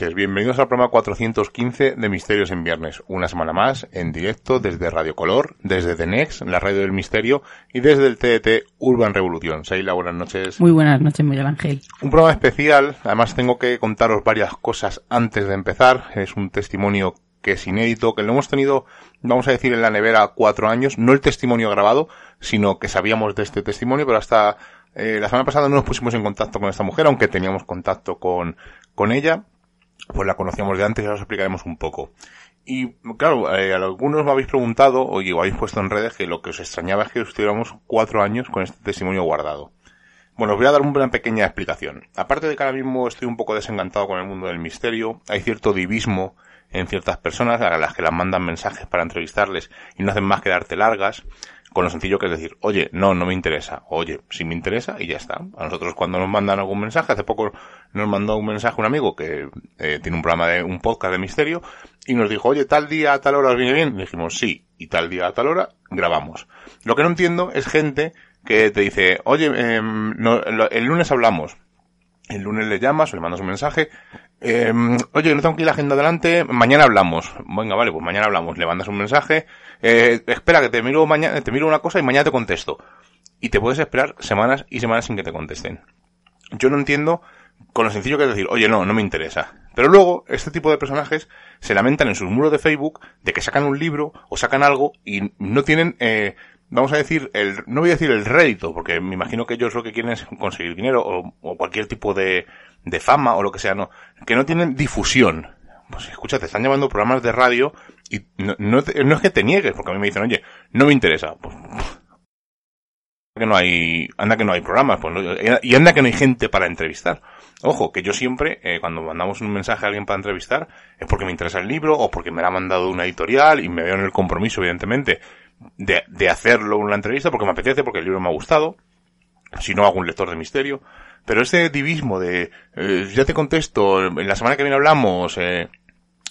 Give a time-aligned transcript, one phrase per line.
[0.00, 0.14] Noches.
[0.14, 3.02] Bienvenidos al programa 415 de Misterios en Viernes.
[3.06, 7.42] Una semana más, en directo desde Radio Color, desde The Next, la radio del misterio,
[7.72, 9.64] y desde el TET Urban Revolución.
[9.64, 10.60] Seila, buenas noches.
[10.60, 11.80] Muy buenas noches, Miguel Ángel.
[12.02, 12.96] Un programa especial.
[13.04, 16.10] Además, tengo que contaros varias cosas antes de empezar.
[16.14, 18.84] Es un testimonio que es inédito, que lo hemos tenido,
[19.22, 20.98] vamos a decir, en la nevera cuatro años.
[20.98, 24.58] No el testimonio grabado, sino que sabíamos de este testimonio, pero hasta
[24.94, 28.18] eh, la semana pasada no nos pusimos en contacto con esta mujer, aunque teníamos contacto
[28.18, 28.58] con,
[28.94, 29.44] con ella
[30.08, 32.12] pues la conocíamos de antes y ahora os explicaremos un poco.
[32.64, 36.50] Y claro, eh, algunos me habéis preguntado, o habéis puesto en redes que lo que
[36.50, 39.72] os extrañaba es que estuviéramos cuatro años con este testimonio guardado.
[40.36, 42.08] Bueno, os voy a dar una pequeña explicación.
[42.16, 45.40] Aparte de que ahora mismo estoy un poco desencantado con el mundo del misterio, hay
[45.40, 46.36] cierto divismo
[46.70, 50.42] en ciertas personas a las que las mandan mensajes para entrevistarles y no hacen más
[50.42, 51.24] que darte largas
[51.76, 54.96] con lo sencillo que es decir, oye, no, no me interesa, oye, si me interesa
[54.98, 55.42] y ya está.
[55.58, 57.52] A nosotros cuando nos mandan algún mensaje, hace poco
[57.92, 59.48] nos mandó un mensaje un amigo que
[59.78, 61.62] eh, tiene un programa de un podcast de misterio
[62.06, 63.96] y nos dijo, oye, tal día a tal hora os viene bien.
[63.96, 66.46] Dijimos, sí, y tal día a tal hora grabamos.
[66.84, 68.12] Lo que no entiendo es gente
[68.44, 70.14] que te dice, oye, em,
[70.70, 71.56] el lunes hablamos.
[72.28, 73.88] El lunes le llamas o le mandas un mensaje.
[74.40, 74.72] Eh,
[75.12, 77.32] oye, no tengo aquí la agenda adelante, mañana hablamos.
[77.46, 78.58] Venga, vale, pues mañana hablamos.
[78.58, 79.46] Le mandas un mensaje.
[79.82, 82.78] Eh, espera, que te miro mañana, te miro una cosa y mañana te contesto.
[83.40, 85.80] Y te puedes esperar semanas y semanas sin que te contesten.
[86.52, 87.22] Yo no entiendo
[87.72, 89.54] con lo sencillo que es decir, oye, no, no me interesa.
[89.74, 91.28] Pero luego, este tipo de personajes
[91.60, 94.92] se lamentan en sus muros de Facebook de que sacan un libro o sacan algo
[95.04, 96.36] y no tienen eh,
[96.70, 99.74] vamos a decir, el, no voy a decir el rédito, porque me imagino que ellos
[99.74, 102.46] lo que quieren es conseguir dinero o, cualquier tipo de,
[102.84, 103.90] de, fama o lo que sea, no,
[104.26, 105.48] que no tienen difusión.
[105.90, 107.72] Pues escucha, te están llamando programas de radio
[108.10, 110.86] y no, no, no es que te niegues, porque a mí me dicen, oye, no
[110.86, 111.36] me interesa.
[111.36, 111.54] Pues,
[113.36, 115.14] que no hay, anda que no hay programas, pues,
[115.62, 117.20] y anda que no hay gente para entrevistar.
[117.62, 120.68] Ojo, que yo siempre, eh, cuando mandamos un mensaje a alguien para entrevistar,
[120.98, 123.68] es porque me interesa el libro o porque me lo ha mandado una editorial y
[123.68, 125.20] me veo en el compromiso, evidentemente,
[125.78, 128.76] de, de hacerlo una entrevista porque me apetece, porque el libro me ha gustado,
[129.60, 130.82] si no hago un lector de misterio,
[131.24, 135.68] pero ese divismo de, eh, ya te contesto, en la semana que viene hablamos, eh,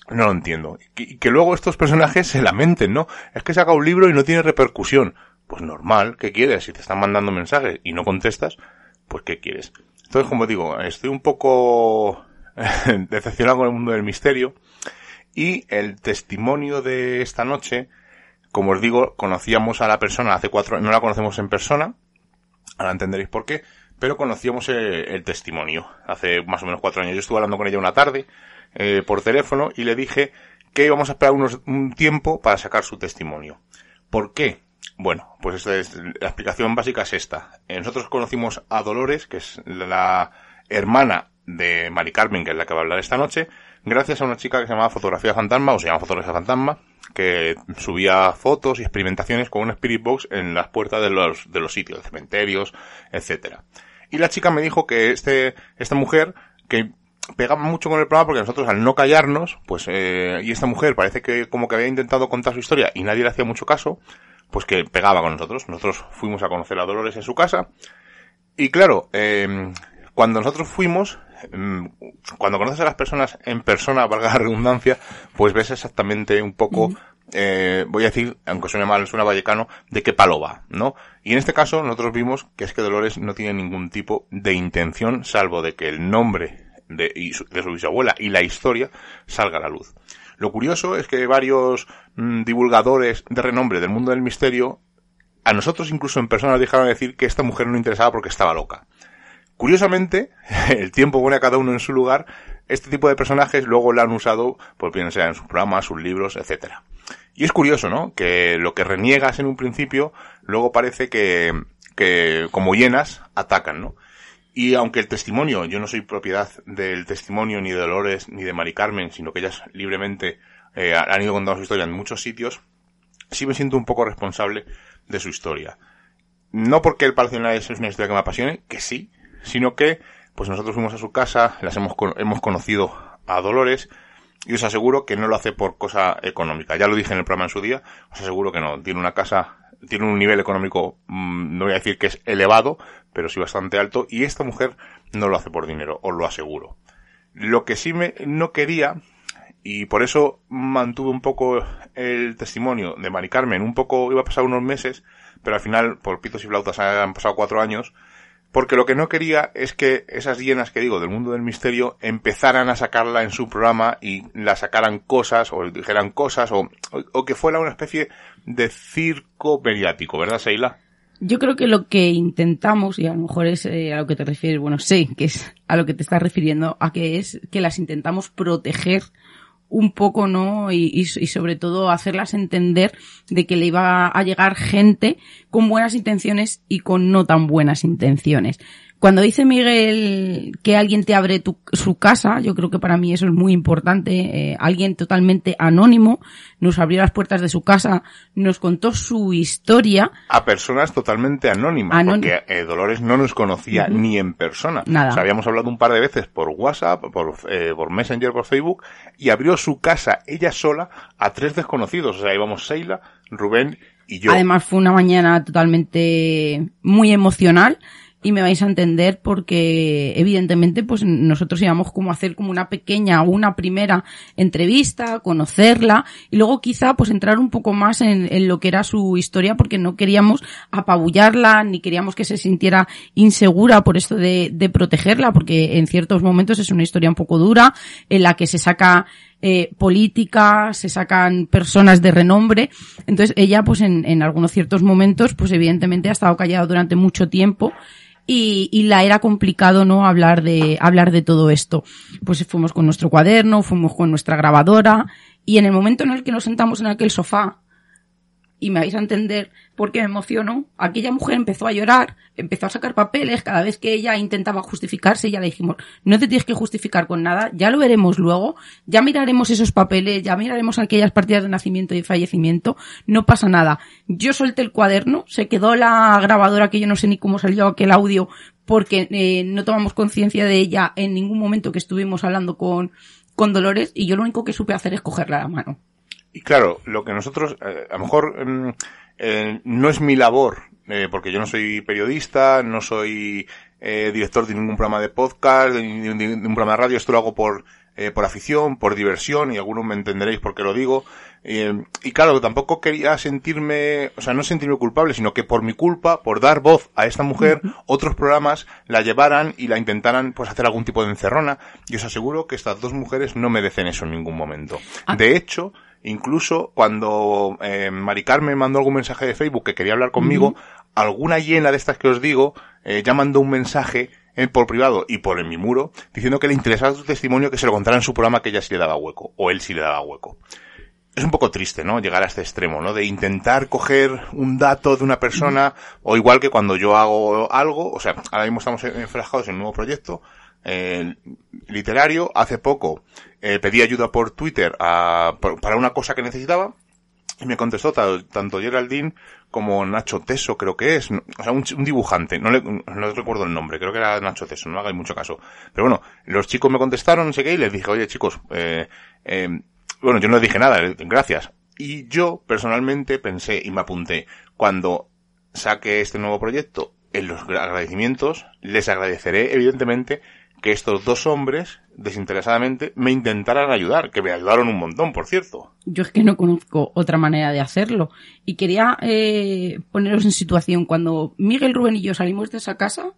[0.09, 0.77] no lo entiendo.
[0.95, 3.07] Y que, luego estos personajes se lamenten, ¿no?
[3.33, 5.15] Es que saca un libro y no tiene repercusión.
[5.47, 6.63] Pues normal, ¿qué quieres?
[6.63, 8.57] Si te están mandando mensajes y no contestas,
[9.07, 9.73] pues ¿qué quieres?
[10.15, 12.23] Entonces, como digo, estoy un poco
[13.09, 14.55] decepcionado con el mundo del misterio
[15.33, 17.89] y el testimonio de esta noche
[18.53, 21.95] como os digo, conocíamos a la persona hace cuatro no la conocemos en persona,
[22.77, 23.63] ahora entenderéis por qué,
[23.99, 27.15] pero conocíamos el, testimonio hace más o menos cuatro años.
[27.15, 28.25] Yo estuve hablando con ella una tarde
[28.73, 30.31] eh, por teléfono y le dije
[30.73, 33.59] que íbamos a esperar unos, un tiempo para sacar su testimonio.
[34.09, 34.64] ¿Por qué?
[34.97, 37.59] Bueno, pues esta es, la explicación básica es esta.
[37.67, 40.31] Eh, nosotros conocimos a Dolores, que es la
[40.69, 43.47] hermana de Mari Carmen, que es la que va a hablar esta noche,
[43.83, 46.79] gracias a una chica que se llamaba Fotografía Fantasma, o se llama Fotografía Fantasma,
[47.13, 51.59] que subía fotos y experimentaciones con un Spirit Box en las puertas de los, de
[51.59, 52.73] los sitios, cementerios,
[53.11, 53.63] etcétera.
[54.09, 56.33] Y la chica me dijo que este, esta mujer,
[56.67, 56.91] que
[57.35, 60.95] pegaba mucho con el programa porque nosotros al no callarnos, pues, eh, y esta mujer
[60.95, 63.99] parece que como que había intentado contar su historia y nadie le hacía mucho caso,
[64.51, 65.67] pues que pegaba con nosotros.
[65.67, 67.69] Nosotros fuimos a conocer a Dolores en su casa
[68.57, 69.73] Y claro, eh,
[70.15, 71.19] cuando nosotros fuimos,
[71.51, 71.87] mm,
[72.37, 74.97] cuando conoces a las personas en persona, valga la redundancia,
[75.35, 76.89] pues ves exactamente un poco,
[77.33, 80.95] eh, voy a decir, aunque suene mal, suena vallecano, de qué palo va, ¿no?
[81.21, 84.53] Y en este caso nosotros vimos que es que Dolores no tiene ningún tipo de
[84.53, 87.11] intención, salvo de que el nombre de,
[87.49, 88.89] de su bisabuela y la historia
[89.27, 89.93] salga a la luz.
[90.37, 94.79] Lo curioso es que varios mm, divulgadores de renombre del mundo del misterio,
[95.43, 98.53] a nosotros incluso en persona nos dejaron decir que esta mujer no interesaba porque estaba
[98.53, 98.87] loca.
[99.57, 100.31] Curiosamente,
[100.69, 102.25] el tiempo pone a cada uno en su lugar,
[102.67, 106.01] este tipo de personajes luego lo han usado, pues bien sea en sus programas, sus
[106.01, 106.83] libros, etcétera.
[107.35, 108.13] Y es curioso, ¿no?
[108.15, 111.53] Que lo que reniegas en un principio, luego parece que,
[111.95, 113.95] que como hienas, atacan, ¿no?
[114.57, 118.53] Y aunque el testimonio, yo no soy propiedad del testimonio ni de Dolores ni de
[118.53, 120.39] Mari Carmen, sino que ellas libremente
[120.75, 122.61] eh, han ido contando su historia en muchos sitios,
[123.31, 124.65] sí me siento un poco responsable
[125.09, 125.77] de su historia.
[126.53, 129.11] No porque el Palacio de es una historia que me apasione, que sí,
[129.43, 129.99] sino que
[130.35, 132.95] pues nosotros fuimos a su casa, las hemos, hemos conocido
[133.27, 133.89] a Dolores,
[134.45, 136.77] y os aseguro que no lo hace por cosa económica.
[136.77, 138.81] Ya lo dije en el programa en su día, os aseguro que no.
[138.81, 139.57] Tiene una casa,
[139.89, 142.77] tiene un nivel económico, mm, no voy a decir que es elevado,
[143.15, 144.75] pero sí bastante alto, y esta mujer
[145.13, 146.77] no lo hace por dinero, os lo aseguro.
[147.33, 149.01] Lo que sí me no quería,
[149.63, 151.65] y por eso mantuve un poco
[151.95, 155.03] el testimonio de Mari Carmen, un poco, iba a pasar unos meses,
[155.41, 157.93] pero al final, por pitos y flautas han pasado cuatro años,
[158.51, 161.97] porque lo que no quería es que esas hienas que digo del mundo del misterio
[161.99, 166.69] empezaran a sacarla en su programa y la sacaran cosas o dijeran cosas o,
[167.25, 168.09] que fuera una especie
[168.45, 170.79] de circo mediático, ¿verdad, Seila?
[171.27, 174.15] Yo creo que lo que intentamos, y a lo mejor es eh, a lo que
[174.15, 177.41] te refieres, bueno, sé que es a lo que te estás refiriendo, a que es
[177.49, 179.01] que las intentamos proteger
[179.67, 180.71] un poco, ¿no?
[180.71, 182.95] Y, y, sobre todo hacerlas entender
[183.27, 185.17] de que le iba a llegar gente
[185.49, 188.59] con buenas intenciones y con no tan buenas intenciones.
[188.99, 193.13] Cuando dice Miguel que alguien te abre tu, su casa, yo creo que para mí
[193.13, 194.11] eso es muy importante.
[194.13, 196.19] Eh, alguien totalmente anónimo
[196.59, 198.03] nos abrió las puertas de su casa,
[198.35, 200.11] nos contó su historia.
[200.29, 204.83] A personas totalmente anónimas, porque eh, Dolores no nos conocía ni en persona.
[204.87, 205.13] Nada.
[205.13, 208.83] O habíamos hablado un par de veces por WhatsApp, por, eh, por Messenger, por Facebook,
[209.17, 212.17] y abrió su casa ella sola a tres desconocidos.
[212.17, 213.77] O sea, íbamos Seila, Rubén
[214.07, 214.31] y yo.
[214.31, 217.77] Además fue una mañana totalmente muy emocional
[218.25, 222.69] y me vais a entender porque evidentemente pues nosotros íbamos como a hacer como una
[222.69, 224.03] pequeña o una primera
[224.35, 228.83] entrevista, conocerla y luego quizá pues entrar un poco más en, en, lo que era
[228.83, 234.49] su historia porque no queríamos apabullarla ni queríamos que se sintiera insegura por esto de,
[234.51, 237.75] de protegerla porque en ciertos momentos es una historia un poco dura
[238.09, 239.05] en la que se saca
[239.43, 242.71] eh, política, se sacan personas de renombre.
[243.05, 247.29] Entonces ella, pues en, en algunos ciertos momentos, pues evidentemente ha estado callada durante mucho
[247.29, 247.71] tiempo
[248.27, 251.83] y, y, la era complicado no hablar de hablar de todo esto.
[252.23, 255.05] Pues fuimos con nuestro cuaderno, fuimos con nuestra grabadora
[255.45, 257.59] y en el momento en el que nos sentamos en aquel sofá
[258.59, 262.65] y me vais a entender por qué me emociono, aquella mujer empezó a llorar, empezó
[262.65, 266.45] a sacar papeles, cada vez que ella intentaba justificarse, ya le dijimos, no te tienes
[266.45, 271.11] que justificar con nada, ya lo veremos luego, ya miraremos esos papeles, ya miraremos aquellas
[271.11, 273.79] partidas de nacimiento y fallecimiento, no pasa nada.
[274.07, 277.67] Yo solté el cuaderno, se quedó la grabadora que yo no sé ni cómo salió
[277.67, 278.29] aquel audio,
[278.65, 282.91] porque eh, no tomamos conciencia de ella en ningún momento que estuvimos hablando con,
[283.35, 285.79] con Dolores, y yo lo único que supe hacer es cogerla a la mano.
[286.35, 288.73] Y claro, lo que nosotros, eh, a lo mejor mm,
[289.19, 293.47] eh, no es mi labor, eh, porque yo no soy periodista, no soy
[293.79, 297.13] eh, director de ningún programa de podcast, de, de, de, un programa de radio, esto
[297.13, 297.63] lo hago por,
[297.95, 301.05] eh, por afición, por diversión, y algunos me entenderéis por qué lo digo.
[301.41, 306.21] y claro, tampoco quería sentirme, o sea, no sentirme culpable, sino que por mi culpa,
[306.21, 310.65] por dar voz a esta mujer, otros programas la llevaran y la intentaran pues hacer
[310.65, 311.59] algún tipo de encerrona.
[311.87, 314.79] Y os aseguro que estas dos mujeres no merecen eso en ningún momento.
[315.05, 315.15] Ah.
[315.15, 315.71] De hecho,
[316.07, 320.53] Incluso cuando eh, Mari Carmen mandó algún mensaje de Facebook que quería hablar conmigo, uh
[320.53, 320.91] -huh.
[320.93, 325.05] alguna llena de estas que os digo eh, ya mandó un mensaje eh, por privado
[325.07, 327.97] y por en mi muro diciendo que le interesaba su testimonio que se lo contara
[327.97, 330.37] en su programa que ella sí le daba hueco, o él sí le daba hueco.
[331.15, 331.99] Es un poco triste, ¿no?
[331.99, 332.93] Llegar a este extremo, ¿no?
[332.93, 337.91] De intentar coger un dato de una persona, o igual que cuando yo hago algo,
[337.91, 340.21] o sea, ahora mismo estamos enfrascados en un nuevo proyecto,
[340.65, 341.15] eh,
[341.67, 342.31] literario.
[342.35, 343.03] Hace poco
[343.41, 346.75] eh, pedí ayuda por Twitter a, por, para una cosa que necesitaba
[347.39, 349.13] y me contestó tanto Geraldine
[349.51, 353.53] como Nacho Teso, creo que es, o sea, un, dibujante, no, le, no recuerdo el
[353.53, 355.39] nombre, creo que era Nacho Teso, no hagáis mucho caso.
[355.73, 358.87] Pero bueno, los chicos me contestaron, no sé qué, y les dije, oye chicos, eh,
[359.25, 359.49] eh,
[360.01, 361.51] bueno, yo no dije nada, gracias.
[361.77, 365.09] Y yo personalmente pensé y me apunté, cuando
[365.53, 370.21] saque este nuevo proyecto, en los agradecimientos les agradeceré evidentemente
[370.61, 375.71] que estos dos hombres, desinteresadamente, me intentaran ayudar, que me ayudaron un montón, por cierto.
[375.85, 378.09] Yo es que no conozco otra manera de hacerlo.
[378.45, 380.85] Y quería eh, poneros en situación.
[380.85, 383.11] Cuando Miguel, Rubén y yo salimos de esa casa,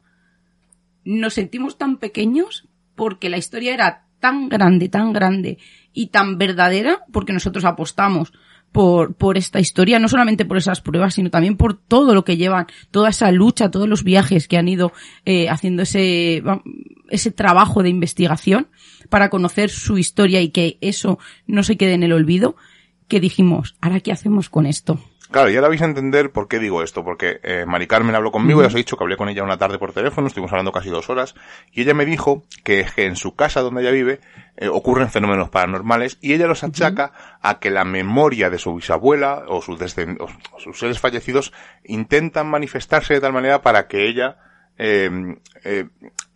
[1.05, 5.57] nos sentimos tan pequeños porque la historia era tan grande, tan grande
[5.93, 8.33] y tan verdadera porque nosotros apostamos
[8.77, 12.37] por, por esta historia, no solamente por esas pruebas, sino también por todo lo que
[12.37, 14.93] llevan, toda esa lucha, todos los viajes que han ido
[15.25, 16.43] eh, haciendo ese,
[17.09, 18.67] ese trabajo de investigación
[19.09, 21.17] para conocer su historia y que eso
[21.47, 22.55] no se quede en el olvido,
[23.07, 24.99] que dijimos, ¿ahora qué hacemos con esto?
[25.29, 28.31] Claro, ya la vais a entender por qué digo esto, porque eh, Mari Carmen habló
[28.31, 30.71] conmigo, ya os he dicho que hablé con ella una tarde por teléfono, estuvimos hablando
[30.71, 31.35] casi dos horas,
[31.71, 34.21] y ella me dijo que, que en su casa donde ella vive
[34.55, 39.43] eh, ocurren fenómenos paranormales y ella los achaca a que la memoria de su bisabuela
[39.47, 41.53] o sus, o sus seres fallecidos
[41.83, 44.37] intentan manifestarse de tal manera para que ella
[44.77, 45.09] eh,
[45.63, 45.85] eh,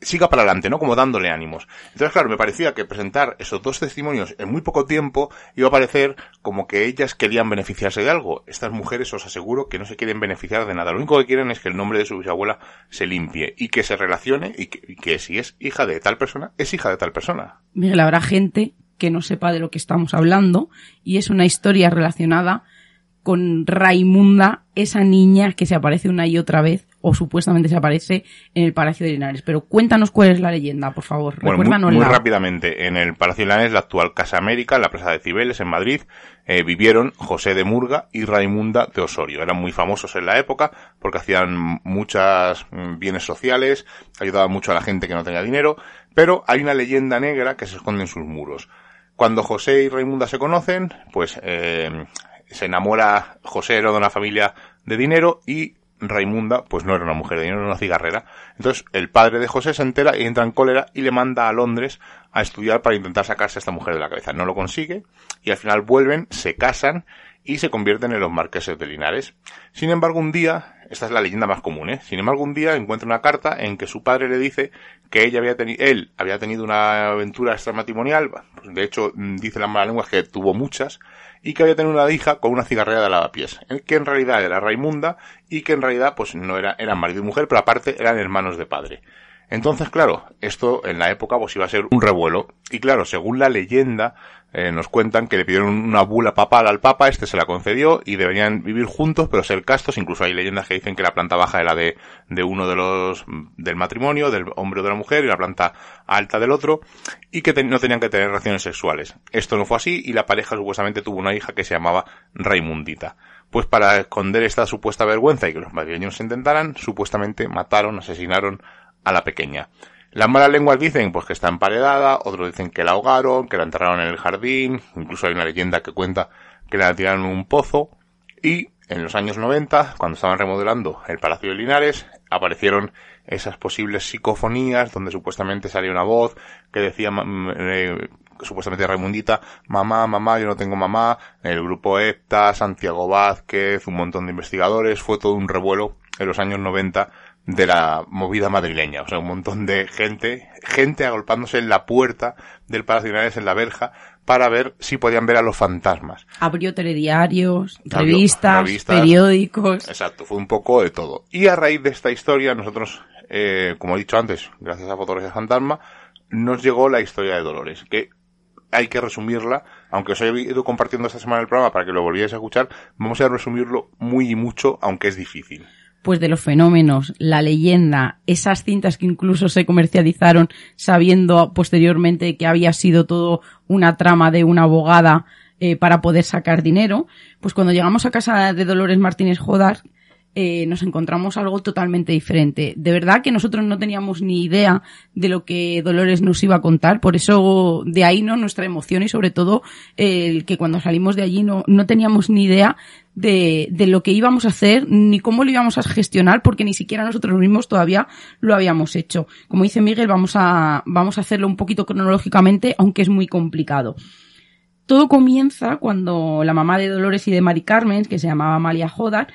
[0.01, 0.79] siga para adelante, ¿no?
[0.79, 1.67] Como dándole ánimos.
[1.93, 5.71] Entonces, claro, me parecía que presentar esos dos testimonios en muy poco tiempo iba a
[5.71, 8.43] parecer como que ellas querían beneficiarse de algo.
[8.47, 10.91] Estas mujeres os aseguro que no se quieren beneficiar de nada.
[10.91, 13.83] Lo único que quieren es que el nombre de su bisabuela se limpie y que
[13.83, 16.97] se relacione y que, y que si es hija de tal persona, es hija de
[16.97, 17.59] tal persona.
[17.73, 20.69] Miguel, habrá gente que no sepa de lo que estamos hablando
[21.03, 22.63] y es una historia relacionada
[23.23, 28.23] con Raimunda, esa niña que se aparece una y otra vez, o supuestamente se aparece
[28.53, 29.41] en el Palacio de Linares.
[29.41, 31.35] Pero cuéntanos cuál es la leyenda, por favor.
[31.41, 32.87] Bueno, muy, rápidamente.
[32.87, 36.01] En el Palacio de Linares, la actual Casa América, la Plaza de Cibeles, en Madrid,
[36.45, 39.41] eh, vivieron José de Murga y Raimunda de Osorio.
[39.41, 43.85] Eran muy famosos en la época porque hacían muchas mm, bienes sociales,
[44.19, 45.77] ayudaban mucho a la gente que no tenía dinero,
[46.13, 48.69] pero hay una leyenda negra que se esconde en sus muros.
[49.15, 52.05] Cuando José y Raimunda se conocen, pues eh,
[52.47, 54.53] se enamora José era de una familia
[54.85, 58.25] de dinero y Raimunda, pues no era una mujer de dinero, era una cigarrera.
[58.57, 61.53] Entonces, el padre de José se entera y entra en cólera y le manda a
[61.53, 61.99] Londres
[62.31, 64.33] a estudiar para intentar sacarse a esta mujer de la cabeza.
[64.33, 65.03] No lo consigue
[65.43, 67.05] y al final vuelven, se casan
[67.43, 69.33] y se convierten en los marqueses de Linares.
[69.71, 71.99] Sin embargo, un día, esta es la leyenda más común, ¿eh?
[72.03, 74.71] Sin embargo, un día encuentra una carta en que su padre le dice
[75.09, 79.67] que ella había tenido, él había tenido una aventura extramatrimonial, pues de hecho, dice la
[79.67, 80.99] mala lengua que tuvo muchas,
[81.43, 84.59] y que había tenido una hija con una cigarrera de lavapiés, que en realidad era
[84.59, 85.17] Raimunda
[85.49, 88.57] y que en realidad pues no era, eran marido y mujer, pero aparte eran hermanos
[88.57, 89.01] de padre.
[89.51, 92.47] Entonces, claro, esto en la época pues iba a ser un revuelo.
[92.71, 94.15] Y claro, según la leyenda,
[94.53, 98.01] eh, nos cuentan que le pidieron una bula papal al papa, este se la concedió
[98.05, 99.97] y deberían vivir juntos pero ser castos.
[99.97, 101.97] Incluso hay leyendas que dicen que la planta baja era de,
[102.29, 103.25] de uno de los
[103.57, 105.73] del matrimonio, del hombre o de la mujer, y la planta
[106.07, 106.79] alta del otro,
[107.29, 109.15] y que no tenían que tener relaciones sexuales.
[109.33, 113.17] Esto no fue así y la pareja supuestamente tuvo una hija que se llamaba Raimundita.
[113.49, 118.61] Pues para esconder esta supuesta vergüenza y que los madrileños se intentaran, supuestamente mataron, asesinaron
[119.03, 119.69] a la pequeña.
[120.11, 123.63] Las malas lenguas dicen pues que está emparedada, otros dicen que la ahogaron, que la
[123.63, 126.29] enterraron en el jardín, incluso hay una leyenda que cuenta
[126.69, 127.89] que la tiraron en un pozo
[128.43, 132.91] y en los años 90, cuando estaban remodelando el Palacio de Linares, aparecieron
[133.25, 136.35] esas posibles psicofonías donde supuestamente salía una voz
[136.73, 137.09] que decía
[137.55, 138.09] eh,
[138.41, 144.25] supuestamente Raimundita, mamá, mamá, yo no tengo mamá, el grupo EPTA, Santiago Vázquez, un montón
[144.25, 147.11] de investigadores, fue todo un revuelo en los años 90
[147.45, 149.01] de la movida madrileña.
[149.01, 152.35] O sea, un montón de gente, gente agolpándose en la puerta
[152.67, 153.91] del Palacio de en la verja
[154.25, 156.27] para ver si podían ver a los fantasmas.
[156.39, 159.87] Abrió telediarios, revistas, periódicos.
[159.87, 161.25] Exacto, fue un poco de todo.
[161.31, 165.31] Y a raíz de esta historia, nosotros, eh, como he dicho antes, gracias a Fotografía
[165.31, 165.79] Fantasma,
[166.29, 168.09] nos llegó la historia de Dolores, que
[168.71, 172.03] hay que resumirla, aunque os he ido compartiendo esta semana el programa para que lo
[172.03, 175.67] volvierais a escuchar, vamos a resumirlo muy y mucho, aunque es difícil
[176.01, 182.47] pues de los fenómenos, la leyenda, esas cintas que incluso se comercializaron sabiendo posteriormente que
[182.47, 185.25] había sido todo una trama de una abogada
[185.59, 187.07] eh, para poder sacar dinero,
[187.39, 189.81] pues cuando llegamos a casa de Dolores Martínez Jodar,
[190.33, 192.73] eh, nos encontramos algo totalmente diferente.
[192.77, 194.81] De verdad que nosotros no teníamos ni idea
[195.13, 199.03] de lo que Dolores nos iba a contar, por eso de ahí no nuestra emoción
[199.03, 199.61] y sobre todo
[199.97, 202.77] el que cuando salimos de allí no, no teníamos ni idea
[203.13, 206.73] de, de lo que íbamos a hacer ni cómo lo íbamos a gestionar porque ni
[206.73, 208.07] siquiera nosotros mismos todavía
[208.39, 209.27] lo habíamos hecho.
[209.49, 213.95] Como dice Miguel, vamos a, vamos a hacerlo un poquito cronológicamente, aunque es muy complicado.
[214.85, 218.89] Todo comienza cuando la mamá de Dolores y de Mari Carmen, que se llamaba Amalia
[218.89, 219.27] Jodar,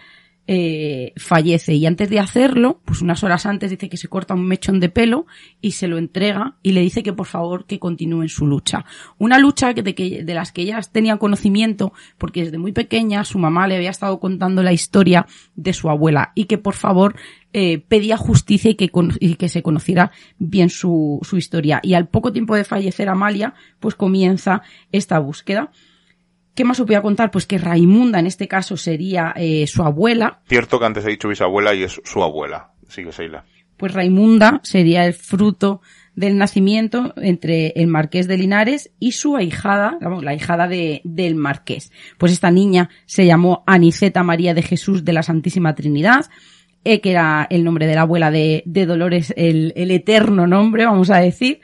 [0.49, 4.47] eh, fallece y antes de hacerlo, pues unas horas antes dice que se corta un
[4.47, 5.26] mechón de pelo
[5.61, 8.85] y se lo entrega y le dice que por favor que continúe en su lucha.
[9.19, 13.38] Una lucha de, que, de las que ella tenía conocimiento porque desde muy pequeña su
[13.38, 15.26] mamá le había estado contando la historia
[15.57, 17.17] de su abuela y que por favor
[17.53, 21.81] eh, pedía justicia y que, y que se conociera bien su, su historia.
[21.83, 24.62] Y al poco tiempo de fallecer Amalia, pues comienza
[24.93, 25.73] esta búsqueda.
[26.57, 27.31] ¿Qué más os voy a contar?
[27.31, 30.41] Pues que Raimunda en este caso sería eh, su abuela.
[30.49, 32.71] Cierto que antes he dicho bisabuela y es su abuela.
[32.89, 33.45] Sigue, Seila.
[33.77, 35.83] Pues Raimunda sería el fruto
[36.15, 41.35] del nacimiento entre el marqués de Linares y su ahijada, vamos, la ahijada de, del
[41.35, 41.93] marqués.
[42.17, 46.25] Pues esta niña se llamó Aniceta María de Jesús de la Santísima Trinidad,
[46.85, 50.87] eh, que era el nombre de la abuela de, de Dolores, el, el eterno nombre,
[50.87, 51.61] vamos a decir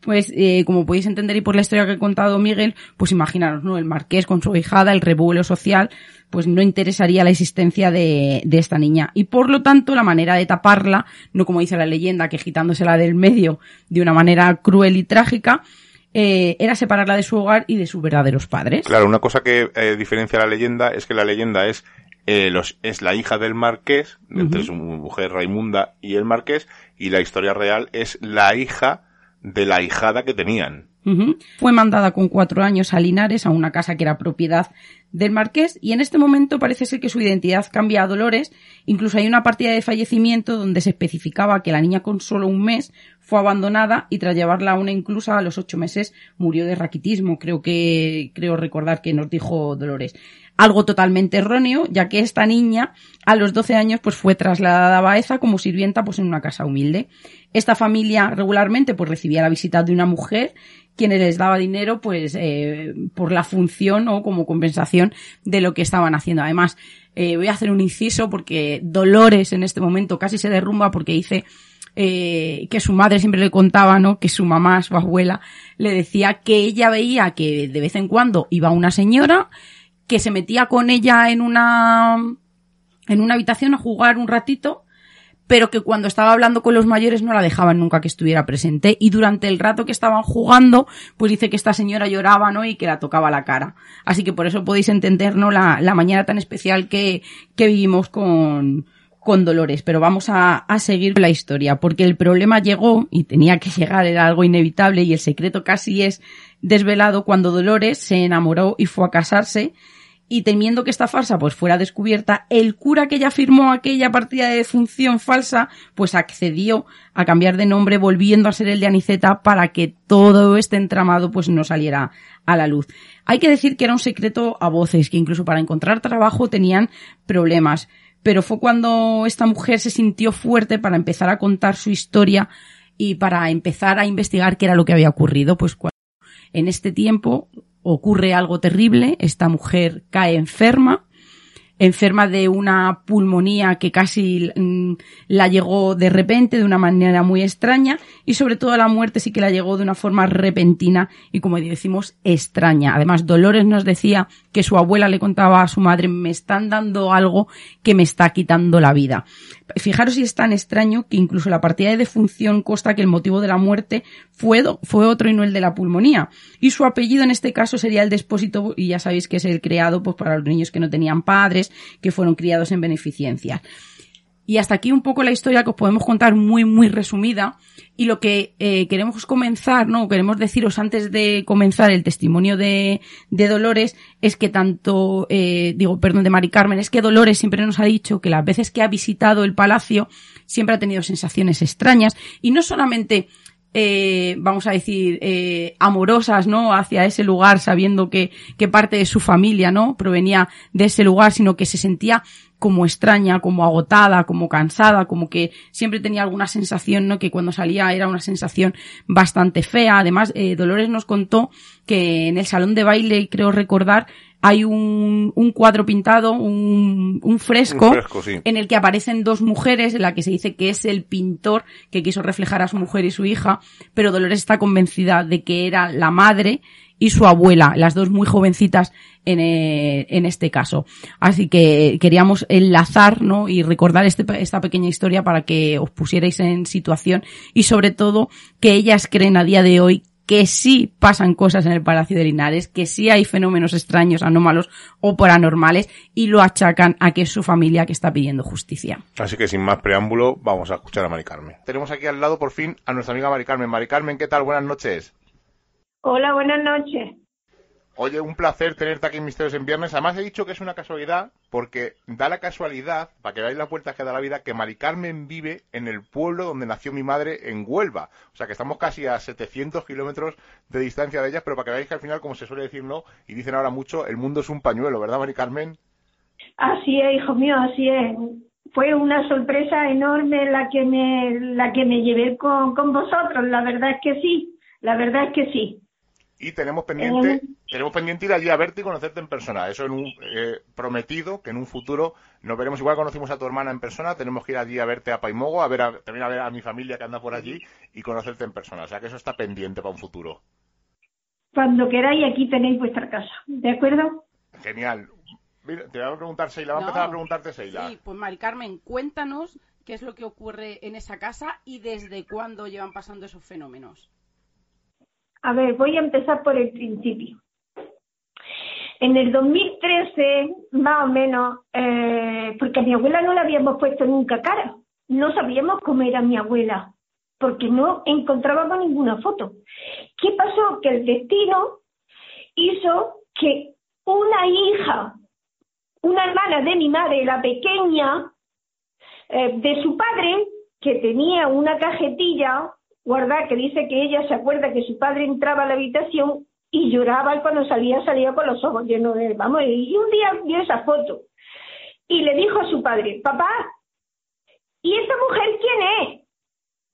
[0.00, 3.64] pues eh, como podéis entender y por la historia que ha contado Miguel, pues imaginaros,
[3.64, 3.78] ¿no?
[3.78, 5.90] El marqués con su hijada, el revuelo social,
[6.30, 9.10] pues no interesaría la existencia de, de, esta niña.
[9.14, 12.96] Y por lo tanto, la manera de taparla, no como dice la leyenda, que quitándosela
[12.96, 15.62] del medio de una manera cruel y trágica,
[16.14, 18.86] eh, era separarla de su hogar y de sus verdaderos padres.
[18.86, 21.84] Claro, una cosa que eh, diferencia la leyenda es que la leyenda es
[22.26, 24.66] eh, los, es la hija del marqués, entre uh -huh.
[24.66, 29.07] su mujer Raimunda y el marqués, y la historia real es la hija
[29.42, 30.88] de la hijada que tenían.
[31.56, 34.72] Fue mandada con cuatro años a Linares, a una casa que era propiedad
[35.10, 38.52] del marqués, y en este momento parece ser que su identidad cambia a Dolores.
[38.84, 42.62] Incluso hay una partida de fallecimiento donde se especificaba que la niña con solo un
[42.62, 46.74] mes fue abandonada y tras llevarla a una inclusa a los ocho meses murió de
[46.74, 47.38] raquitismo.
[47.38, 50.14] Creo que, creo recordar que nos dijo Dolores.
[50.58, 52.92] Algo totalmente erróneo, ya que esta niña
[53.24, 56.66] a los 12 años pues fue trasladada a Baeza como sirvienta pues en una casa
[56.66, 57.08] humilde.
[57.52, 60.54] Esta familia regularmente pues recibía la visita de una mujer
[60.96, 65.82] quienes les daba dinero pues eh, por la función o como compensación de lo que
[65.82, 66.42] estaban haciendo.
[66.42, 66.76] Además,
[67.14, 71.12] eh, voy a hacer un inciso porque Dolores en este momento casi se derrumba porque
[71.12, 71.44] dice
[71.94, 74.18] eh, que su madre siempre le contaba, ¿no?
[74.18, 75.40] Que su mamá, su abuela,
[75.78, 79.50] le decía que ella veía que de vez en cuando iba una señora
[80.08, 82.16] que se metía con ella en una
[83.06, 84.84] en una habitación a jugar un ratito
[85.48, 88.98] pero que cuando estaba hablando con los mayores no la dejaban nunca que estuviera presente.
[89.00, 90.86] Y durante el rato que estaban jugando
[91.16, 93.74] pues dice que esta señora lloraba no y que la tocaba la cara.
[94.04, 97.22] Así que por eso podéis entender no la, la mañana tan especial que,
[97.56, 98.86] que vivimos con
[99.18, 103.58] con Dolores, pero vamos a, a seguir la historia, porque el problema llegó y tenía
[103.58, 106.22] que llegar, era algo inevitable y el secreto casi es
[106.62, 109.74] desvelado cuando Dolores se enamoró y fue a casarse
[110.28, 114.48] y temiendo que esta farsa pues fuera descubierta, el cura que ella firmó aquella partida
[114.48, 119.42] de defunción falsa, pues accedió a cambiar de nombre volviendo a ser el de Aniceta
[119.42, 122.10] para que todo este entramado pues no saliera
[122.44, 122.86] a la luz.
[123.24, 126.90] Hay que decir que era un secreto a voces, que incluso para encontrar trabajo tenían
[127.26, 127.88] problemas,
[128.22, 132.50] pero fue cuando esta mujer se sintió fuerte para empezar a contar su historia
[132.98, 135.96] y para empezar a investigar qué era lo que había ocurrido, pues cuando
[136.52, 137.48] en este tiempo
[137.92, 141.06] ocurre algo terrible, esta mujer cae enferma,
[141.78, 144.94] enferma de una pulmonía que casi mm,
[145.28, 149.32] la llegó de repente, de una manera muy extraña, y sobre todo la muerte sí
[149.32, 152.94] que la llegó de una forma repentina y como decimos, extraña.
[152.94, 157.12] Además, Dolores nos decía que su abuela le contaba a su madre, me están dando
[157.12, 157.48] algo
[157.82, 159.24] que me está quitando la vida.
[159.76, 163.40] Fijaros si es tan extraño que incluso la partida de defunción consta que el motivo
[163.40, 166.30] de la muerte fue, fue otro y no el de la pulmonía.
[166.60, 169.60] Y su apellido en este caso sería el despósito, y ya sabéis que es el
[169.60, 171.67] creado pues para los niños que no tenían padres,
[172.00, 173.62] que fueron criados en beneficencia.
[174.48, 177.58] Y hasta aquí un poco la historia que os podemos contar muy, muy resumida.
[177.98, 180.08] Y lo que eh, queremos comenzar, ¿no?
[180.08, 186.00] Queremos deciros antes de comenzar el testimonio de, de Dolores es que tanto, eh, digo,
[186.00, 188.80] perdón, de Mari Carmen, es que Dolores siempre nos ha dicho que las veces que
[188.80, 190.08] ha visitado el palacio
[190.46, 193.28] siempre ha tenido sensaciones extrañas y no solamente
[193.74, 196.72] eh, vamos a decir, eh, amorosas, ¿no?
[196.74, 199.96] Hacia ese lugar, sabiendo que, que parte de su familia, ¿no?
[199.96, 202.22] Provenía de ese lugar, sino que se sentía
[202.58, 207.18] como extraña, como agotada, como cansada, como que siempre tenía alguna sensación, ¿no?
[207.18, 208.74] Que cuando salía era una sensación
[209.06, 209.98] bastante fea.
[209.98, 211.50] Además, eh, Dolores nos contó
[211.86, 214.06] que en el salón de baile, creo recordar,
[214.40, 218.40] hay un, un cuadro pintado, un, un fresco, Un fresco, sí.
[218.44, 221.64] en el que aparecen dos mujeres, en la que se dice que es el pintor
[221.90, 223.60] que quiso reflejar a su mujer y su hija,
[223.94, 226.60] pero Dolores está convencida de que era la madre
[226.98, 228.92] y su abuela, las dos muy jovencitas
[229.24, 230.86] en, eh, en este caso.
[231.20, 233.48] Así que queríamos enlazar, ¿no?
[233.48, 238.28] Y recordar este, esta pequeña historia para que os pusierais en situación y sobre todo
[238.60, 242.22] que ellas creen a día de hoy que sí pasan cosas en el Palacio de
[242.24, 244.68] Linares, que sí hay fenómenos extraños, anómalos
[245.00, 249.00] o paranormales y lo achacan a que es su familia que está pidiendo justicia.
[249.18, 251.56] Así que sin más preámbulo, vamos a escuchar a Mari Carmen.
[251.64, 253.70] Tenemos aquí al lado por fin a nuestra amiga Mari Carmen.
[253.70, 254.42] Mari Carmen, ¿qué tal?
[254.42, 255.14] Buenas noches.
[256.00, 257.16] Hola, buenas noches.
[257.96, 259.92] Oye, un placer tenerte aquí en Misterios en Viernes.
[259.92, 263.68] Además he dicho que es una casualidad porque da la casualidad, para que veáis las
[263.68, 267.02] vueltas que da la vida, que Mari Carmen vive en el pueblo donde nació mi
[267.02, 268.10] madre, en Huelva.
[268.32, 270.36] O sea que estamos casi a 700 kilómetros
[270.68, 272.84] de distancia de ellas, pero para que veáis que al final, como se suele decir,
[272.84, 275.76] no, y dicen ahora mucho, el mundo es un pañuelo, ¿verdad, Mari Carmen?
[276.56, 278.16] Así es, hijo mío, así es.
[278.74, 283.44] Fue una sorpresa enorme la que me, la que me llevé con, con vosotros.
[283.48, 285.82] La verdad es que sí, la verdad es que sí
[286.38, 289.68] y tenemos pendiente tenemos pendiente ir allí a verte y conocerte en persona.
[289.68, 293.44] Eso en un eh, prometido que en un futuro nos veremos igual conocimos a tu
[293.44, 296.28] hermana en persona, tenemos que ir allí a verte a Paimogo, a ver también a
[296.28, 297.60] ver a mi familia que anda por allí
[297.92, 298.84] y conocerte en persona.
[298.84, 300.42] O sea que eso está pendiente para un futuro.
[301.52, 304.24] Cuando queráis aquí tenéis vuestra casa, ¿de acuerdo?
[304.62, 305.08] Genial.
[305.66, 307.88] te voy a preguntar Seila, va a empezar a preguntarte Seila.
[307.88, 312.26] Sí, pues Mari Carmen, cuéntanos qué es lo que ocurre en esa casa y desde
[312.26, 314.10] cuándo llevan pasando esos fenómenos.
[315.42, 317.40] A ver, voy a empezar por el principio.
[319.00, 324.04] En el 2013, más o menos, eh, porque a mi abuela no le habíamos puesto
[324.04, 324.74] nunca cara,
[325.08, 326.92] no sabíamos cómo era mi abuela,
[327.38, 329.52] porque no encontrábamos ninguna foto.
[330.16, 330.80] ¿Qué pasó?
[330.82, 331.78] Que el destino
[332.56, 333.74] hizo que
[334.04, 335.14] una hija,
[336.02, 338.32] una hermana de mi madre, la pequeña,
[339.28, 340.44] eh, de su padre,
[340.80, 342.72] que tenía una cajetilla
[343.04, 346.90] guardar que dice que ella se acuerda que su padre entraba a la habitación y
[346.90, 350.60] lloraba y cuando salía salía con los ojos llenos de vamos y un día vio
[350.60, 351.22] esa foto
[352.06, 353.48] y le dijo a su padre papá
[354.82, 356.28] ¿y esta mujer quién es?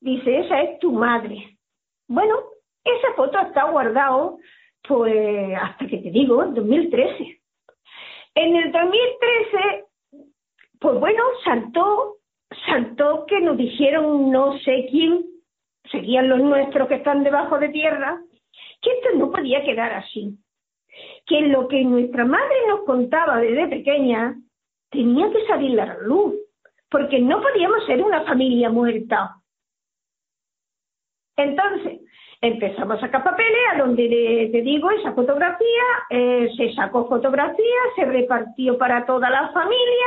[0.01, 1.59] dice esa es tu madre
[2.07, 2.37] bueno
[2.85, 4.39] esa foto está guardado
[4.87, 7.41] pues hasta que te digo en 2013
[8.37, 9.85] en el 2013
[10.79, 12.19] pues bueno saltó
[12.67, 15.34] saltó que nos dijeron no sé quién
[15.95, 18.21] serían los nuestros que están debajo de tierra,
[18.83, 20.37] que esto no podía quedar así.
[21.27, 24.37] Que lo que nuestra madre nos contaba desde pequeña
[24.91, 26.35] tenía que salir a la luz,
[26.91, 29.37] porque no podíamos ser una familia muerta.
[31.37, 32.01] Entonces,
[32.41, 38.05] empezamos a sacar papeles, a donde te digo esa fotografía, eh, se sacó fotografía, se
[38.05, 40.07] repartió para toda la familia.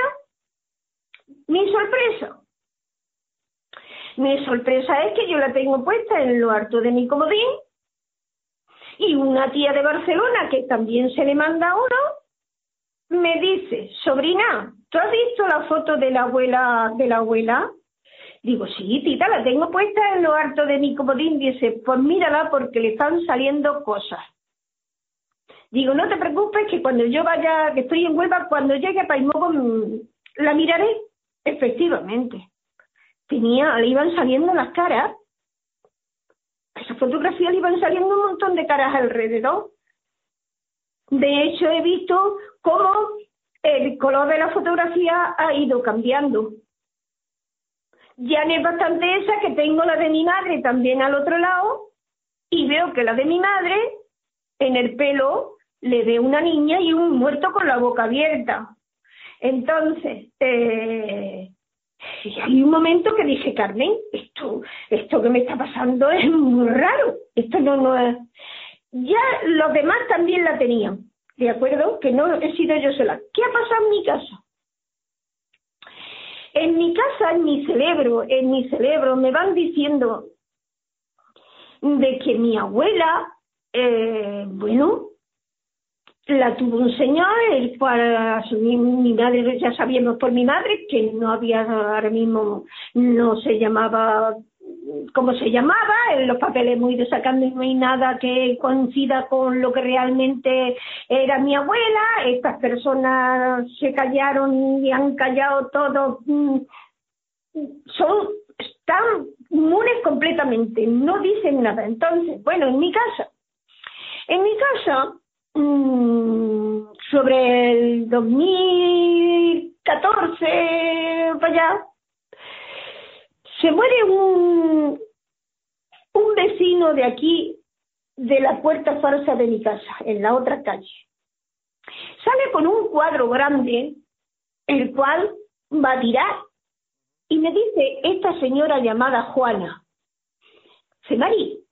[1.47, 2.39] Mi sorpresa,
[4.17, 7.47] mi sorpresa es que yo la tengo puesta en lo harto de mi comodín
[8.97, 14.97] y una tía de Barcelona que también se le manda uno me dice, sobrina, ¿tú
[14.97, 17.71] has visto la foto de la abuela de la abuela?
[18.43, 21.39] Digo, sí, tita, la tengo puesta en lo harto de mi comodín.
[21.39, 24.19] Dice, pues mírala porque le están saliendo cosas.
[25.71, 29.07] Digo, no te preocupes que cuando yo vaya, que estoy en Huelva, cuando llegue a
[29.07, 29.99] Paimogo mm,
[30.37, 30.97] la miraré.
[31.45, 32.45] Efectivamente
[33.27, 35.15] tenía, le iban saliendo las caras.
[36.75, 39.71] esa fotografía le iban saliendo un montón de caras alrededor.
[41.09, 42.91] De hecho, he visto cómo
[43.63, 46.51] el color de la fotografía ha ido cambiando.
[48.17, 51.91] Ya no es bastante esa que tengo la de mi madre también al otro lado
[52.49, 53.75] y veo que la de mi madre
[54.59, 58.75] en el pelo le ve una niña y un muerto con la boca abierta.
[59.39, 61.51] Entonces, eh,
[62.23, 66.67] y hay un momento que dije, Carmen, esto, esto que me está pasando es muy
[66.67, 67.15] raro.
[67.35, 68.17] Esto no, no es.
[68.91, 71.99] Ya los demás también la tenían, ¿de acuerdo?
[71.99, 73.19] Que no he sido yo sola.
[73.33, 74.43] ¿Qué ha pasado en mi casa?
[76.53, 80.25] En mi casa, en mi cerebro, en mi cerebro me van diciendo
[81.81, 83.27] de que mi abuela,
[83.73, 85.06] eh, bueno,
[86.27, 91.31] la tuvo un señor, el cual mi madre, ya sabíamos por mi madre, que no
[91.31, 94.35] había ahora mismo, no se llamaba
[95.13, 99.61] como se llamaba, en los papeles muy sacando y no hay nada que coincida con
[99.61, 100.77] lo que realmente
[101.09, 106.19] era mi abuela, estas personas se callaron y han callado todo,
[107.85, 111.85] son, están inmunes completamente, no dicen nada.
[111.85, 113.29] Entonces, bueno, en mi casa,
[114.27, 115.13] en mi casa,
[115.57, 120.45] Mm, sobre el 2014
[121.39, 121.87] para allá,
[123.59, 124.99] se muere un,
[126.13, 127.59] un vecino de aquí,
[128.17, 130.91] de la puerta falsa de mi casa, en la otra calle.
[132.23, 133.95] Sale con un cuadro grande,
[134.67, 135.33] el cual
[135.73, 136.35] va a tirar.
[137.29, 139.83] Y me dice esta señora llamada Juana,
[141.07, 141.63] se Mari,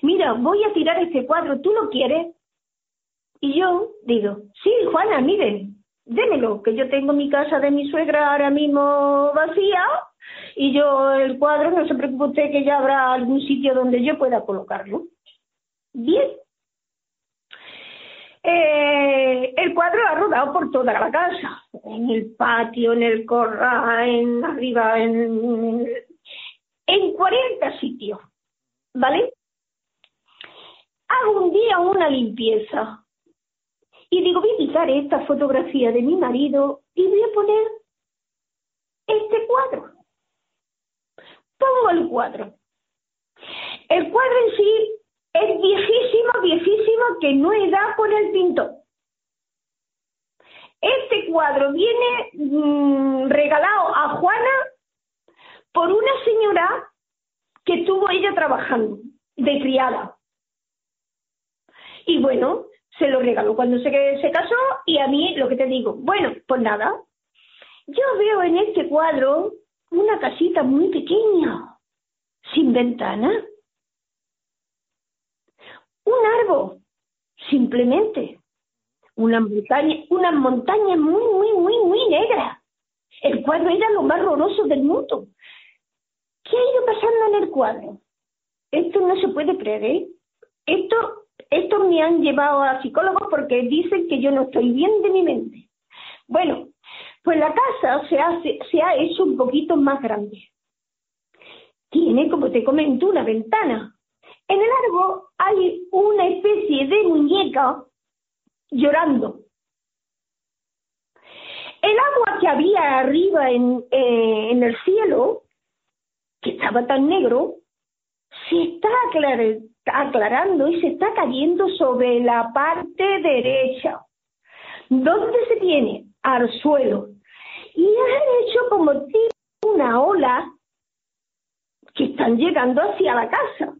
[0.00, 2.37] mira, voy a tirar este cuadro, ¿tú lo quieres?
[3.40, 8.32] Y yo digo, sí, Juana, miren, démelo, que yo tengo mi casa de mi suegra
[8.32, 9.84] ahora mismo vacía
[10.56, 14.18] y yo el cuadro, no se preocupe usted que ya habrá algún sitio donde yo
[14.18, 15.04] pueda colocarlo.
[15.92, 16.30] Bien.
[18.42, 24.08] Eh, el cuadro ha rodado por toda la casa, en el patio, en el corral,
[24.08, 25.86] en arriba, en,
[26.86, 28.18] en 40 sitios,
[28.94, 29.34] ¿vale?
[31.08, 33.04] Hago un día una limpieza
[34.10, 37.66] y digo, voy a quitar esta fotografía de mi marido y voy a poner
[39.06, 39.92] este cuadro.
[41.58, 42.54] Pongo el cuadro.
[43.88, 45.00] El cuadro en sí
[45.34, 48.70] es viejísimo, viejísimo, que no he dado con el pintor.
[50.80, 54.50] Este cuadro viene mm, regalado a Juana
[55.72, 56.92] por una señora
[57.64, 58.98] que estuvo ella trabajando
[59.36, 60.16] de criada.
[62.06, 62.67] Y bueno,
[62.98, 64.54] se lo regaló cuando se, se casó
[64.86, 67.00] y a mí lo que te digo, bueno, pues nada,
[67.86, 69.52] yo veo en este cuadro
[69.90, 71.78] una casita muy pequeña,
[72.52, 73.32] sin ventana,
[76.04, 76.80] un árbol,
[77.48, 78.40] simplemente,
[79.14, 82.62] una montaña, una montaña muy, muy, muy, muy negra.
[83.22, 85.26] El cuadro era lo más horroroso del mundo.
[86.44, 88.00] ¿Qué ha ido pasando en el cuadro?
[88.70, 90.08] Esto no se puede creer, ¿eh?
[90.66, 95.10] Esto estos me han llevado a psicólogos porque dicen que yo no estoy bien de
[95.10, 95.68] mi mente.
[96.26, 96.68] Bueno,
[97.22, 100.50] pues la casa se, ha hecho un poquito más grande.
[101.90, 103.94] Tiene, como te comento, una ventana.
[104.46, 107.84] En el árbol hay una especie de muñeca
[108.70, 109.40] llorando.
[111.80, 115.44] El agua que había arriba en, eh, el cielo,
[116.42, 117.56] que estaba tan negro,
[118.50, 124.00] se está aclarando aclarando y se está cayendo sobre la parte derecha.
[124.88, 126.04] ¿Dónde se tiene?
[126.22, 127.08] Al suelo.
[127.74, 128.92] Y han hecho como
[129.66, 130.50] una ola
[131.94, 133.74] que están llegando hacia la casa.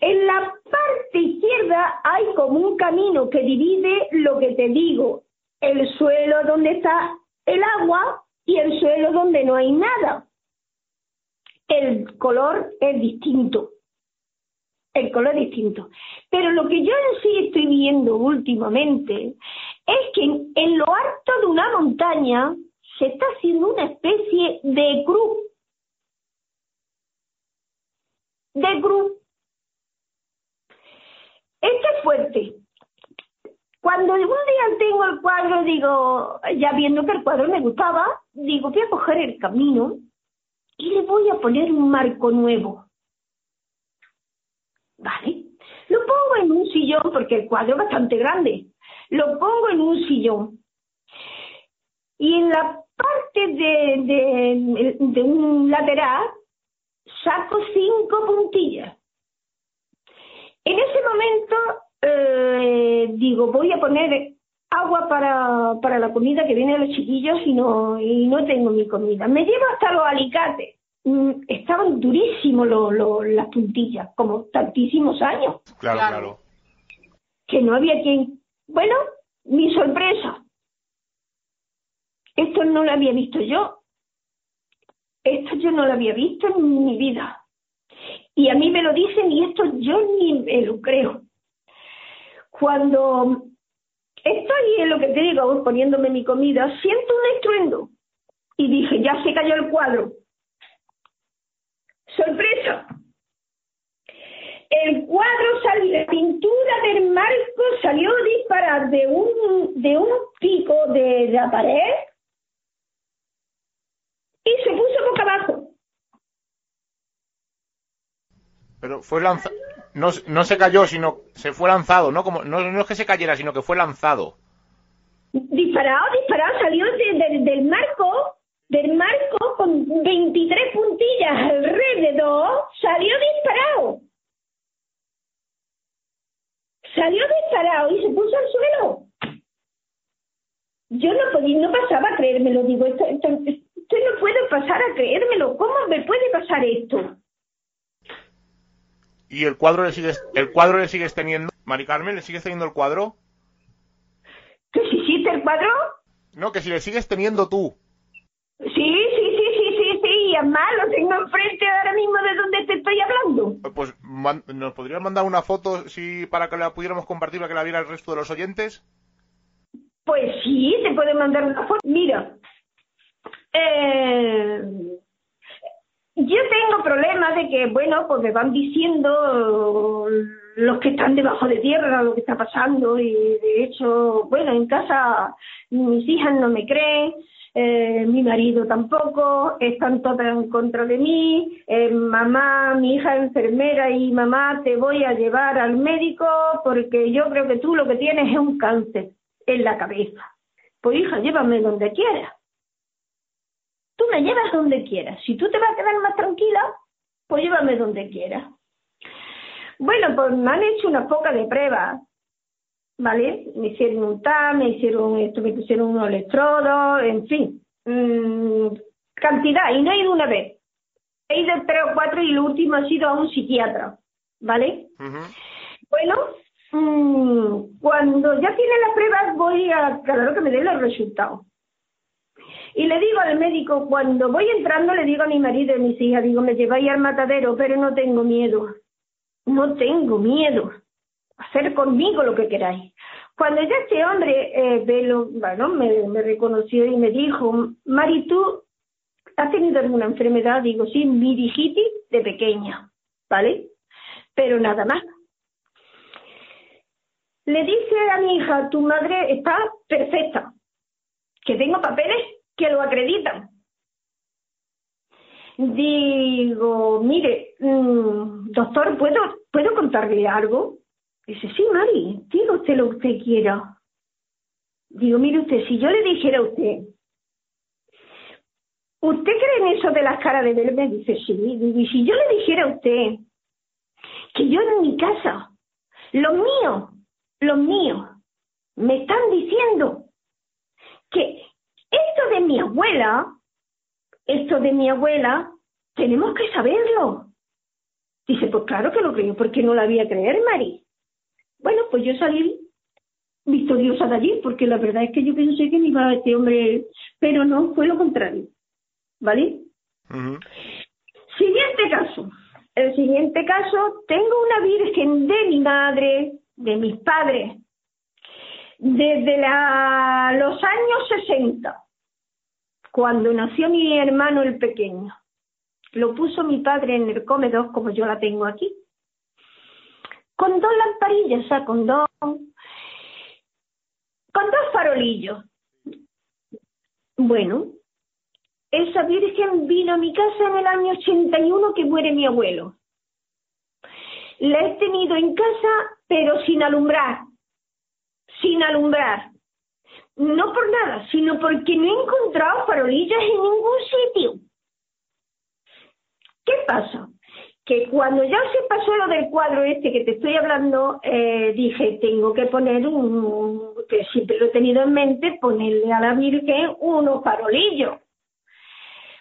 [0.00, 5.22] En la parte izquierda hay como un camino que divide lo que te digo,
[5.60, 10.26] el suelo donde está el agua y el suelo donde no hay nada
[11.72, 13.70] el color es distinto.
[14.94, 15.88] El color es distinto.
[16.30, 19.34] Pero lo que yo en sí estoy viendo últimamente
[19.86, 22.54] es que en, lo alto de una montaña
[22.98, 25.38] se está haciendo una especie de cruz.
[28.54, 29.12] De cruz.
[31.62, 32.54] Esto es fuerte.
[33.80, 38.70] Cuando algún día tengo el cuadro, digo, ya viendo que el cuadro me gustaba, digo,
[38.70, 39.96] voy a coger el camino
[40.82, 42.86] y le voy a poner un marco nuevo.
[44.98, 45.44] ¿Vale?
[45.88, 48.66] Lo pongo en un sillón porque el cuadro es bastante grande.
[49.10, 50.58] Lo pongo en un sillón.
[52.18, 56.24] Y en la parte de, un lateral
[57.22, 58.96] saco cinco puntillas.
[60.64, 61.56] En ese momento
[62.02, 64.31] eh, digo, voy a poner
[64.72, 68.70] agua para, para la comida que viene a los chiquillos y no, y no tengo
[68.70, 69.28] mi comida.
[69.28, 70.76] Me llevo hasta los alicates.
[71.04, 72.68] Mm, estaban durísimos
[73.26, 75.60] las puntillas, como tantísimos años.
[75.78, 76.38] Claro, claro.
[77.46, 78.40] Que no había quien.
[78.68, 78.94] Bueno,
[79.44, 80.42] mi sorpresa.
[82.34, 83.80] Esto no lo había visto yo.
[85.22, 87.44] Esto yo no lo había visto en mi vida.
[88.34, 91.22] Y a mí me lo dicen y esto yo ni me lo creo.
[92.50, 93.51] Cuando
[94.24, 97.88] Estoy en lo que te digo, poniéndome mi comida, siento un estruendo.
[98.56, 100.12] Y dije, ya se cayó el cuadro.
[102.16, 102.86] ¡Sorpresa!
[104.70, 110.08] El cuadro salió, la pintura del marco salió a disparar de un, de un
[110.40, 111.94] pico de la pared
[114.44, 115.68] y se puso boca abajo.
[118.80, 119.54] Pero fue lanzado
[119.94, 122.24] no, no se cayó, sino se fue lanzado, ¿no?
[122.24, 124.36] Como, no, no es que se cayera, sino que fue lanzado.
[125.32, 128.36] Disparado, disparado, salió del marco,
[128.68, 134.00] del marco con 23 puntillas alrededor, salió disparado.
[136.94, 139.02] Salió disparado y se puso al suelo.
[140.90, 144.94] Yo no podía, no pasaba a creérmelo, digo, esto, esto, esto no puede pasar a
[144.94, 147.16] creérmelo, ¿cómo me puede pasar esto?
[149.32, 151.50] ¿Y el cuadro le sigues, el cuadro le sigues teniendo?
[151.64, 153.16] Mari Carmen, ¿le sigues teniendo el cuadro?
[154.70, 155.68] ¿Que si existe el cuadro?
[156.34, 157.74] No, que si le sigues teniendo tú.
[158.58, 162.66] Sí, sí, sí, sí, sí, sí, y además lo tengo enfrente ahora mismo de donde
[162.66, 164.52] te estoy hablando.
[164.52, 167.78] ¿nos podrías mandar una foto si para que la pudiéramos compartir para que la viera
[167.78, 168.84] el resto de los oyentes?
[170.04, 171.80] Pues sí, te puede mandar una foto.
[171.84, 172.36] Mira,
[173.54, 174.62] eh,
[176.14, 180.08] yo tengo problemas de que, bueno, pues me van diciendo
[180.56, 184.66] los que están debajo de tierra lo que está pasando y de hecho, bueno, en
[184.66, 185.34] casa
[185.70, 187.14] mis hijas no me creen,
[187.54, 193.90] eh, mi marido tampoco, están todas en contra de mí, eh, mamá, mi hija enfermera
[193.90, 196.26] y mamá, te voy a llevar al médico
[196.64, 199.10] porque yo creo que tú lo que tienes es un cáncer
[199.46, 200.20] en la cabeza.
[200.82, 202.32] Pues hija, llévame donde quieras.
[204.02, 205.16] Tú me llevas donde quieras.
[205.24, 206.74] Si tú te vas a quedar más tranquila,
[207.28, 208.50] pues llévame donde quieras.
[209.78, 212.00] Bueno, pues me han hecho una poca de pruebas,
[212.98, 213.46] ¿vale?
[213.54, 218.74] Me hicieron un TAM, me hicieron esto, me pusieron unos electrodos, en fin, mm,
[219.14, 220.58] cantidad, y no he ido una vez.
[221.28, 223.98] He ido tres o cuatro y el último ha sido a un psiquiatra,
[224.40, 224.88] ¿vale?
[225.90, 226.16] Bueno,
[226.72, 231.42] mm, cuando ya tiene las pruebas voy a, claro que me den los resultados.
[232.74, 235.82] Y le digo al médico, cuando voy entrando, le digo a mi marido y a
[235.82, 238.68] mis hijas, digo, me lleváis al matadero, pero no tengo miedo
[239.46, 240.72] no tengo miedo,
[241.36, 242.92] hacer conmigo lo que queráis.
[243.36, 244.84] Cuando ya este hombre eh,
[245.32, 248.62] bueno, me, reconoció y me dijo, Mari, ¿tú
[249.36, 250.62] has tenido alguna enfermedad?
[250.62, 252.90] Digo, sí, mirigitis de pequeña,
[253.28, 253.68] ¿vale?
[254.34, 255.02] Pero nada más.
[257.44, 259.58] Le dice a mi hija, tu madre está
[259.88, 260.52] perfecta,
[261.44, 262.18] que tengo papeles
[262.56, 263.50] que lo acreditan.
[265.58, 270.78] Digo, mire, mm, doctor, ¿puedo, ¿puedo contarle algo?
[271.26, 273.78] Dice, sí, Mari, diga usted lo que usted quiera.
[274.88, 276.82] Digo, mire usted, si yo le dijera a usted,
[279.00, 280.88] ¿usted cree en eso de las caras de verme?
[280.88, 281.32] Dice, sí.
[281.34, 283.18] Digo, y si yo le dijera a usted
[284.34, 285.50] que yo en mi casa,
[286.12, 286.90] los míos,
[287.40, 288.08] los míos,
[288.76, 290.04] me están diciendo
[291.10, 291.41] que
[292.22, 293.26] esto de mi abuela
[294.26, 295.50] esto de mi abuela,
[295.94, 297.26] tenemos que saberlo.
[298.26, 300.84] Dice, pues claro que lo creo, porque no la había creer, Mari.
[301.58, 302.58] Bueno, pues yo salí
[303.44, 306.36] victoriosa de allí, porque la verdad es que yo pensé que me iba a este
[306.36, 306.86] hombre,
[307.18, 308.46] pero no, fue lo contrario.
[309.20, 309.60] ¿Vale?
[311.38, 312.30] Siguiente caso.
[312.74, 317.56] El siguiente caso, tengo una virgen de mi madre, de mis padres,
[318.78, 321.81] desde la, los años 60
[322.92, 325.16] cuando nació mi hermano el pequeño.
[325.92, 328.72] Lo puso mi padre en el comedor como yo la tengo aquí.
[330.36, 332.44] Con dos lamparillas, o sea, con dos, con
[334.32, 335.44] dos farolillos.
[337.16, 337.66] Bueno,
[338.70, 342.76] esa virgen vino a mi casa en el año 81 que muere mi abuelo.
[344.38, 347.20] La he tenido en casa, pero sin alumbrar,
[348.40, 349.31] sin alumbrar
[350.16, 354.34] no por nada, sino porque no he encontrado farolillas en ningún sitio.
[356.44, 357.08] ¿Qué pasa?
[357.64, 361.98] Que cuando ya se pasó lo del cuadro este que te estoy hablando, eh, dije,
[362.00, 366.74] tengo que poner un, que siempre lo he tenido en mente, ponerle a la Virgen
[366.80, 367.98] unos farolillos.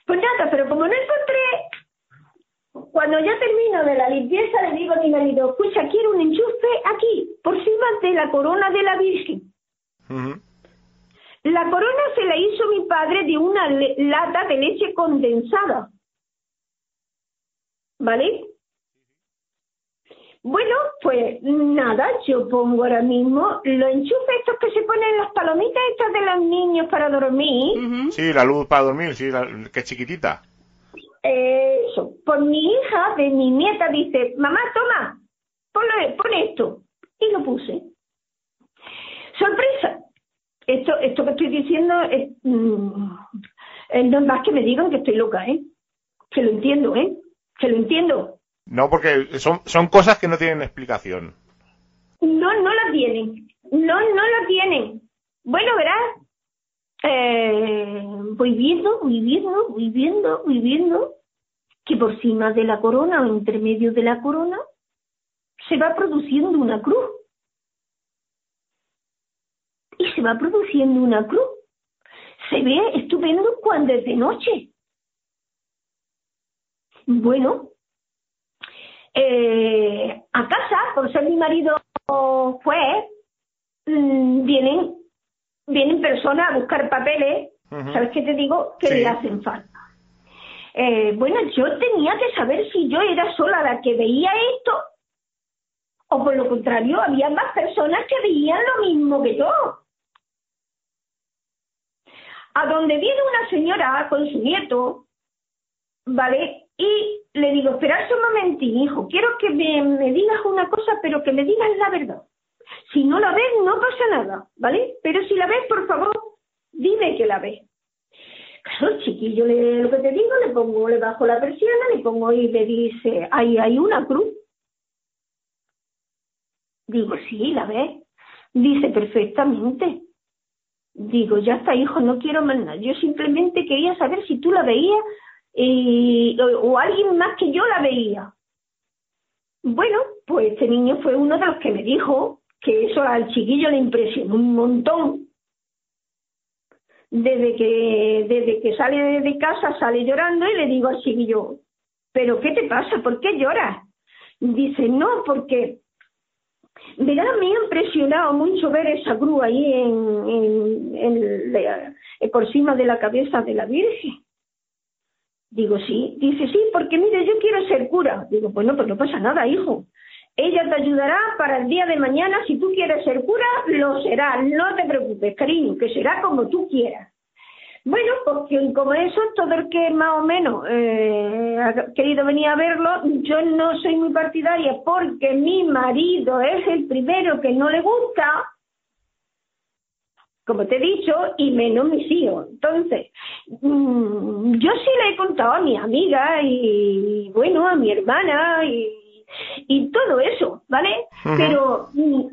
[0.05, 5.01] Pues nada, pero como no encontré, cuando ya termino de la limpieza, le digo a
[5.01, 9.41] mi marido, escucha, quiero un enchufe aquí, por encima de la corona de la Virgen.
[11.43, 15.89] La corona se la hizo mi padre de una lata de leche condensada.
[17.99, 18.45] ¿Vale?
[20.43, 25.83] Bueno, pues nada, yo pongo ahora mismo los enchufes estos que se ponen las palomitas
[25.91, 28.11] estas de los niños para dormir.
[28.11, 29.29] Sí, la luz para dormir, sí,
[29.71, 30.41] que es chiquitita.
[31.21, 35.21] Eso, pues mi hija de mi nieta dice, mamá, toma,
[35.71, 36.81] ponlo, pon esto.
[37.19, 37.83] Y lo puse.
[39.37, 40.00] Sorpresa,
[40.67, 43.15] esto, esto que estoy diciendo es, mm,
[44.05, 45.61] no es más que me digan que estoy loca, ¿eh?
[46.29, 47.13] Que lo entiendo, ¿eh?
[47.59, 48.39] Que lo entiendo.
[48.65, 51.33] No, porque son, son cosas que no tienen explicación.
[52.21, 53.47] No, no la tienen.
[53.71, 55.01] No, no la tienen.
[55.43, 56.21] Bueno, verás.
[57.03, 58.03] Eh,
[58.35, 61.15] voy viendo, voy viendo, voy viendo, voy viendo
[61.83, 64.57] que por cima de la corona o entre medio de la corona
[65.67, 67.09] se va produciendo una cruz
[70.01, 71.47] y se va produciendo una cruz.
[72.49, 74.69] Se ve estupendo cuando es de noche.
[77.05, 77.69] Bueno,
[79.13, 81.75] eh, a casa, por ser mi marido
[82.63, 83.05] juez,
[83.85, 84.95] mm, vienen,
[85.67, 88.75] vienen personas a buscar papeles, ¿sabes qué te digo?
[88.79, 89.69] Que le hacen falta.
[90.73, 94.71] Eh, bueno, yo tenía que saber si yo era sola la que veía esto
[96.13, 99.49] o por lo contrario, había más personas que veían lo mismo que yo.
[102.53, 105.05] A donde viene una señora con su nieto,
[106.05, 106.67] ¿vale?
[106.77, 111.23] Y le digo, esperarse un momentín, hijo, quiero que me, me digas una cosa, pero
[111.23, 112.23] que me digas la verdad.
[112.93, 114.95] Si no la ves, no pasa nada, ¿vale?
[115.03, 116.11] Pero si la ves, por favor,
[116.71, 117.61] dime que la ves.
[118.63, 122.31] Claro, chiquillo, le, lo que te digo, le pongo, le bajo la persiana, le pongo
[122.31, 124.27] y le dice, ahí hay una cruz.
[126.87, 128.03] Digo, sí, la ves.
[128.53, 130.01] Dice, perfectamente.
[130.93, 132.75] Digo, ya está, hijo, no quiero más nada.
[132.75, 135.03] Yo simplemente quería saber si tú la veías
[135.53, 138.33] y, o, o alguien más que yo la veía.
[139.63, 143.69] Bueno, pues este niño fue uno de los que me dijo que eso al chiquillo
[143.69, 145.27] le impresionó un montón.
[147.09, 151.57] Desde que, desde que sale de casa sale llorando y le digo al chiquillo,
[152.13, 153.01] ¿pero qué te pasa?
[153.03, 153.83] ¿Por qué lloras?
[154.39, 155.80] Dice, no, porque
[156.97, 157.25] Me ha
[157.63, 161.93] impresionado mucho ver esa cruz ahí en, en, la-
[162.31, 164.19] por encima de la cabeza de la Virgen.
[165.49, 166.15] Digo, sí.
[166.19, 168.27] Dice, sí, porque mire, yo quiero ser cura.
[168.29, 169.85] Digo, bueno, pues no pasa nada, hijo.
[170.37, 172.37] Ella te ayudará para el día de mañana.
[172.47, 174.41] Si tú quieres ser cura, lo será.
[174.41, 177.10] No te preocupes, cariño, que será como tú quieras.
[177.83, 182.55] Bueno, porque como eso, todo el que más o menos eh, ha querido venir a
[182.55, 187.81] verlo, yo no soy muy partidaria porque mi marido es el primero que no le
[187.81, 188.51] gusta,
[190.45, 192.47] como te he dicho, y menos mis hijos.
[192.51, 193.07] Entonces,
[193.47, 199.25] mm, yo sí le he contado a mi amiga y, bueno, a mi hermana y,
[199.67, 201.07] y todo eso, ¿vale?
[201.35, 202.27] Pero, mm,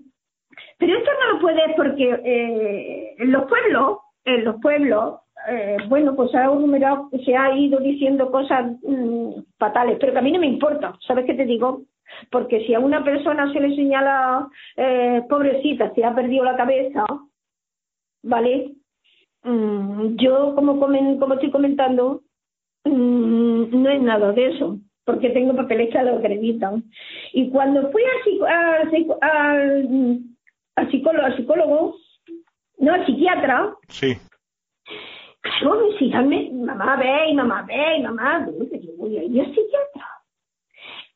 [0.76, 6.14] pero esto no lo puedes porque eh, en los pueblos, en los pueblos, eh, bueno,
[6.16, 10.40] pues ha, enumerado- se ha ido diciendo cosas mm, fatales, pero que a mí no
[10.40, 11.82] me importa, ¿sabes qué te digo?
[12.30, 17.04] Porque si a una persona se le señala, eh, pobrecita, se ha perdido la cabeza,
[18.22, 18.72] ¿vale?
[19.44, 22.22] Mm, yo, como, comen- como estoy comentando,
[22.84, 26.84] mm, no es nada de eso, porque tengo papeles que lo acreditan.
[27.32, 30.18] Y cuando fui al, al, al,
[30.76, 31.96] al psicólogo, al psicólogo,
[32.78, 34.16] no, al psiquiatra, Sí.
[36.00, 39.46] Hijas me, mamá ve y mamá ve y mamá pero yo voy a ir al
[39.46, 40.06] psiquiatra.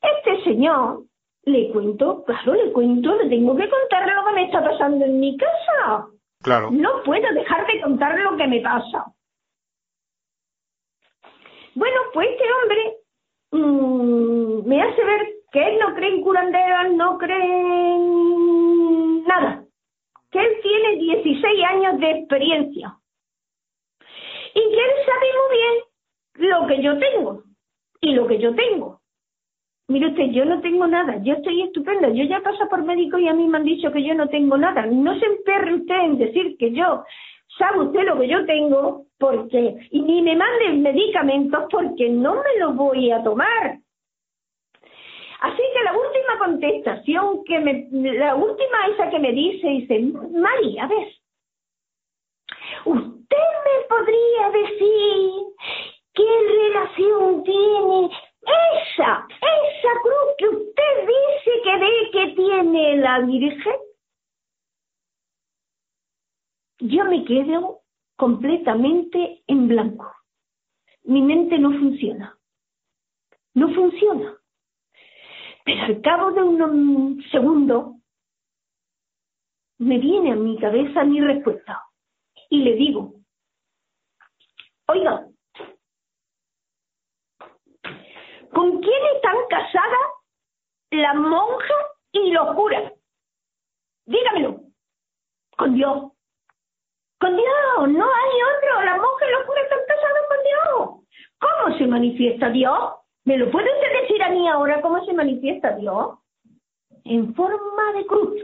[0.02, 1.04] Este señor,
[1.44, 5.20] le cuento, claro, le cuento, le tengo que contarle lo que me está pasando en
[5.20, 6.06] mi casa.
[6.42, 6.70] Claro.
[6.72, 9.06] No puedo dejar de contarle lo que me pasa.
[11.74, 12.96] Bueno, pues este hombre
[13.52, 19.64] mm, me hace ver que él no cree en curanderas, no cree en nada.
[20.30, 22.96] Que él tiene 16 años de experiencia.
[24.82, 27.42] Él sabe muy bien lo que yo tengo
[28.00, 29.00] y lo que yo tengo.
[29.88, 33.28] Mire usted, yo no tengo nada, yo estoy estupenda, yo ya paso por médico y
[33.28, 34.86] a mí me han dicho que yo no tengo nada.
[34.86, 37.04] No se emperre usted en decir que yo,
[37.58, 42.60] sabe usted lo que yo tengo, porque, y ni me manden medicamentos porque no me
[42.60, 43.78] los voy a tomar.
[45.40, 49.98] Así que la última contestación que me, la última esa que me dice, dice,
[50.32, 51.21] María, a ver, ¿usted me
[53.92, 55.30] podría decir
[56.14, 56.30] qué
[56.62, 63.76] relación tiene esa, esa cruz que usted dice que ve que tiene la Virgen?
[66.80, 67.82] Yo me quedo
[68.16, 70.10] completamente en blanco.
[71.04, 72.36] Mi mente no funciona.
[73.54, 74.36] No funciona.
[75.64, 77.94] Pero al cabo de unos segundos
[79.78, 81.82] me viene a mi cabeza mi respuesta
[82.50, 83.21] y le digo,
[84.92, 85.26] oiga,
[88.52, 90.08] ¿con quién están casadas
[90.90, 91.74] la monja
[92.12, 92.92] y los curas?
[94.04, 94.60] Dígamelo.
[95.56, 96.12] Con Dios.
[97.18, 98.82] Con Dios, no hay otro.
[98.82, 101.02] La monja y los curas están casados con Dios.
[101.38, 102.94] ¿Cómo se manifiesta Dios?
[103.24, 106.18] ¿Me lo puede usted decir a mí ahora cómo se manifiesta Dios?
[107.04, 108.42] En forma de cruz.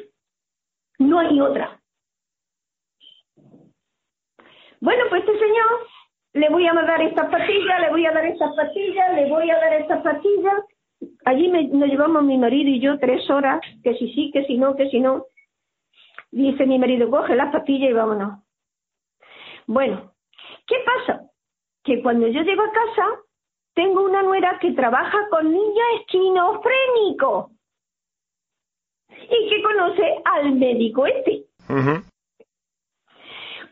[0.99, 1.81] No hay otra.
[4.81, 5.87] Bueno, pues este señor
[6.33, 9.59] le voy a dar estas pastillas, le voy a dar estas pastillas, le voy a
[9.59, 10.65] dar estas pastillas.
[11.25, 14.59] Allí me, nos llevamos mi marido y yo tres horas, que si sí, que si
[14.59, 15.27] no, que si no.
[16.31, 18.41] Dice mi marido, coge las pastillas y vámonos.
[19.67, 20.13] Bueno,
[20.67, 21.23] ¿qué pasa?
[21.85, 23.07] Que cuando yo llego a casa,
[23.75, 27.53] tengo una nuera que trabaja con niños esquizofrénicos
[29.11, 31.45] y que conoce al médico este.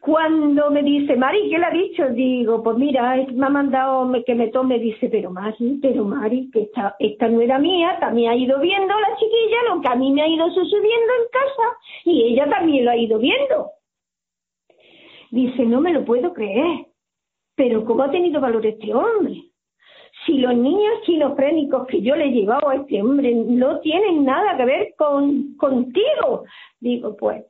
[0.07, 2.09] Cuando me dice, Mari, ¿qué le ha dicho?
[2.11, 4.79] Digo, pues mira, me ha mandado que me tome.
[4.79, 8.95] Dice, pero Mari, pero Mari, que esta, esta no era mía, también ha ido viendo
[9.01, 12.85] la chiquilla lo que a mí me ha ido sucediendo en casa y ella también
[12.85, 13.73] lo ha ido viendo.
[15.33, 16.87] Dice, no me lo puedo creer,
[17.57, 19.43] pero ¿cómo ha tenido valor este hombre?
[20.25, 24.57] Si los niños esquizofrénicos que yo le he llevado a este hombre no tienen nada
[24.57, 26.45] que ver con contigo,
[26.79, 27.45] digo, pues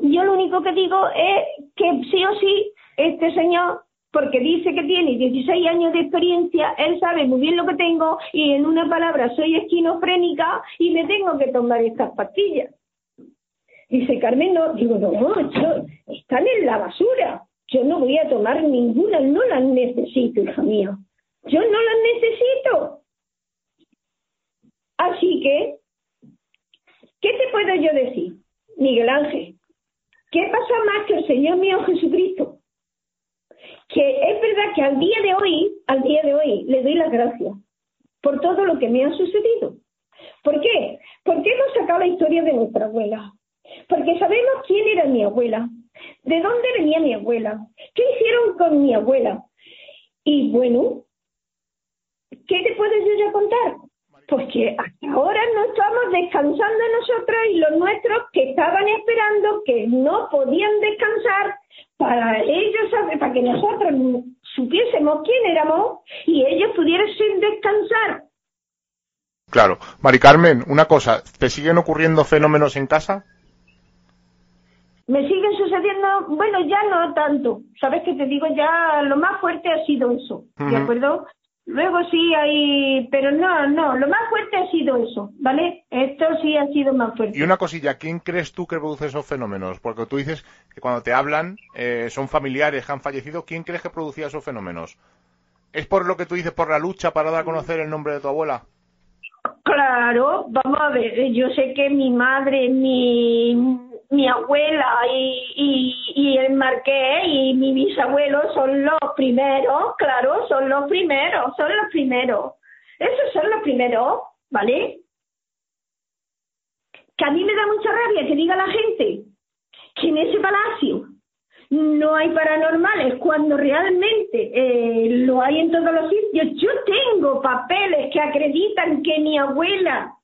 [0.00, 3.82] yo lo único que digo es que sí o sí, este señor,
[4.12, 8.18] porque dice que tiene 16 años de experiencia, él sabe muy bien lo que tengo
[8.32, 12.74] y en una palabra soy esquinofrénica y me tengo que tomar estas pastillas.
[13.88, 17.44] Dice Carmen, no, digo, no, no, están en la basura.
[17.68, 20.96] Yo no voy a tomar ninguna, no las necesito, hija mía.
[21.44, 23.00] Yo no las necesito.
[24.98, 25.76] Así que,
[27.20, 28.34] ¿qué te puedo yo decir,
[28.76, 29.57] Miguel Ángel?
[30.30, 32.58] ¿Qué pasa más que el Señor mío Jesucristo?
[33.88, 37.10] Que es verdad que al día de hoy, al día de hoy, le doy las
[37.10, 37.54] gracias
[38.22, 39.76] por todo lo que me ha sucedido.
[40.42, 40.98] ¿Por qué?
[41.24, 43.32] Porque hemos sacado la historia de nuestra abuela.
[43.88, 45.68] Porque sabemos quién era mi abuela,
[46.24, 47.58] de dónde venía mi abuela,
[47.94, 49.44] qué hicieron con mi abuela.
[50.24, 51.04] Y bueno,
[52.30, 53.87] ¿qué te puedo yo ya contar?
[54.28, 60.28] Porque hasta ahora no estamos descansando nosotros y los nuestros que estaban esperando que no
[60.30, 61.56] podían descansar
[61.96, 63.92] para ellos, para que nosotros
[64.54, 68.24] supiésemos quién éramos y ellos pudiesen descansar.
[69.50, 69.78] Claro.
[70.02, 73.24] Mari Carmen, una cosa, ¿te siguen ocurriendo fenómenos en casa?
[75.06, 77.62] Me siguen sucediendo, bueno, ya no tanto.
[77.80, 81.26] Sabes que te digo, ya lo más fuerte ha sido eso, ¿de acuerdo?
[81.68, 85.84] Luego sí hay, pero no, no, lo más fuerte ha sido eso, ¿vale?
[85.90, 87.36] Esto sí ha sido más fuerte.
[87.36, 89.78] Y una cosilla, ¿quién crees tú que produce esos fenómenos?
[89.78, 93.82] Porque tú dices que cuando te hablan eh, son familiares que han fallecido, ¿quién crees
[93.82, 94.96] que producía esos fenómenos?
[95.74, 98.14] ¿Es por lo que tú dices, por la lucha para dar a conocer el nombre
[98.14, 98.62] de tu abuela?
[99.62, 103.54] Claro, vamos a ver, yo sé que mi madre, mi
[104.10, 110.88] mi abuela y, y, el marqués y mi bisabuelo son los primeros, claro, son los
[110.88, 112.54] primeros, son los primeros.
[112.98, 115.00] Esos son los primeros, ¿vale?
[117.16, 119.24] Que a mí me da mucha rabia que diga la gente
[119.94, 121.08] que en ese palacio
[121.70, 126.46] no hay paranormales cuando realmente eh, lo hay en todos los sitios.
[126.54, 130.17] Yo tengo papeles que acreditan que mi abuela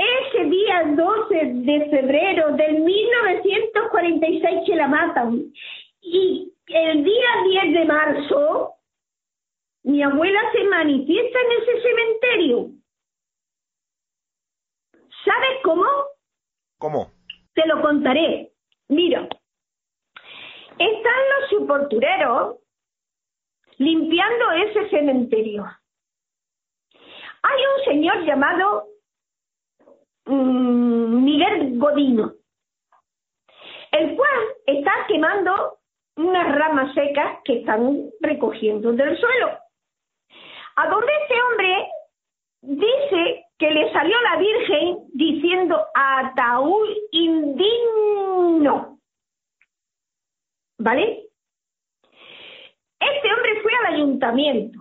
[0.00, 5.52] ese día 12 de febrero del 1946 que la matan.
[6.00, 8.74] Y el día 10 de marzo,
[9.82, 12.70] mi abuela se manifiesta en ese cementerio.
[15.24, 15.86] ¿Sabes cómo?
[16.78, 17.12] ¿Cómo?
[17.54, 18.52] Te lo contaré.
[18.88, 19.28] Mira,
[20.78, 22.56] están los sepultureros
[23.76, 25.64] limpiando ese cementerio.
[27.42, 28.86] Hay un señor llamado
[30.26, 32.32] Mm, Miguel Godino,
[33.92, 35.78] el cual está quemando
[36.16, 39.58] unas ramas secas que están recogiendo del suelo.
[40.76, 41.88] A donde este hombre
[42.62, 48.98] dice que le salió la Virgen diciendo ataúd indigno.
[50.78, 51.26] ¿Vale?
[53.00, 54.78] Este hombre fue al ayuntamiento,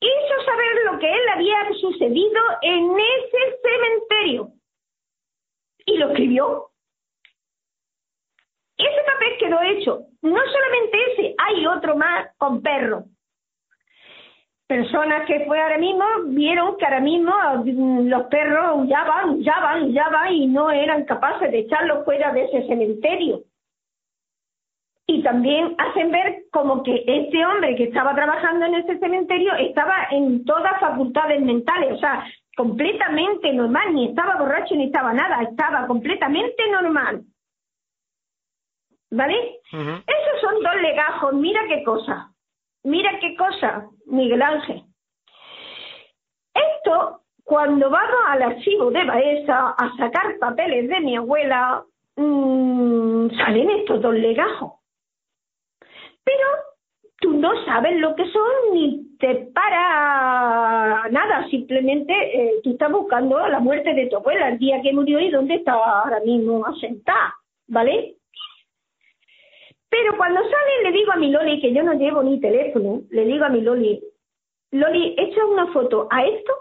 [0.00, 4.55] hizo saber lo que él había sucedido en ese cementerio
[5.86, 6.70] y lo escribió.
[8.76, 10.00] Ese papel quedó hecho.
[10.20, 13.04] No solamente ese, hay otro más con perro.
[14.66, 17.32] Personas que fue ahora mismo vieron que ahora mismo
[17.64, 22.04] mm, los perros ya van, ya van, ya van y no eran capaces de echarlos
[22.04, 23.44] fuera de ese cementerio.
[25.06, 30.08] Y también hacen ver como que este hombre que estaba trabajando en ese cementerio estaba
[30.10, 32.26] en todas facultades mentales, o sea,
[32.56, 37.22] completamente normal, ni estaba borracho ni estaba nada, estaba completamente normal.
[39.10, 39.60] ¿Vale?
[39.70, 42.32] Esos son dos legajos, mira qué cosa,
[42.82, 44.82] mira qué cosa, Miguel Ángel.
[46.54, 51.84] Esto, cuando vamos al archivo de Baeza a sacar papeles de mi abuela,
[52.16, 54.72] mmm, salen estos dos legajos.
[56.24, 56.46] Pero
[57.20, 63.46] tú no sabes lo que son ni te para nada, simplemente eh, tú estás buscando
[63.48, 67.34] la muerte de tu abuela, el día que murió y dónde está ahora mismo asentada,
[67.68, 68.16] ¿vale?
[69.88, 73.24] Pero cuando sale le digo a mi Loli, que yo no llevo ni teléfono, le
[73.24, 74.02] digo a mi Loli,
[74.72, 76.52] Loli, echa una foto a esto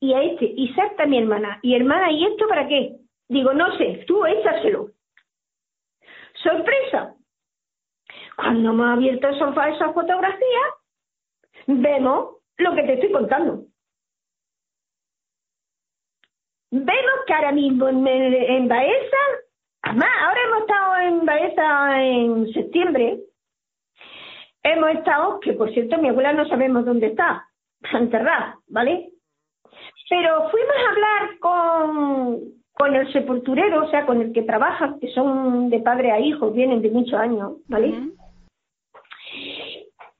[0.00, 2.96] y a este, y salta a mi hermana, y hermana, ¿y esto para qué?
[3.28, 4.90] Digo, no sé, tú échaselo.
[6.34, 7.14] Sorpresa,
[8.42, 10.70] cuando hemos abierto el sofá esas fotografías,
[11.66, 13.64] vemos lo que te estoy contando.
[16.70, 19.16] Vemos que ahora mismo en, en Baeza,
[19.82, 23.20] además, ahora hemos estado en Baeza en septiembre,
[24.62, 27.46] hemos estado, que por cierto mi abuela no sabemos dónde está,
[27.92, 29.10] enterrada, ¿vale?
[30.08, 32.40] Pero fuimos a hablar con,
[32.72, 36.50] con el sepulturero, o sea, con el que trabaja, que son de padre a hijo,
[36.50, 38.12] vienen de muchos años, ¿vale?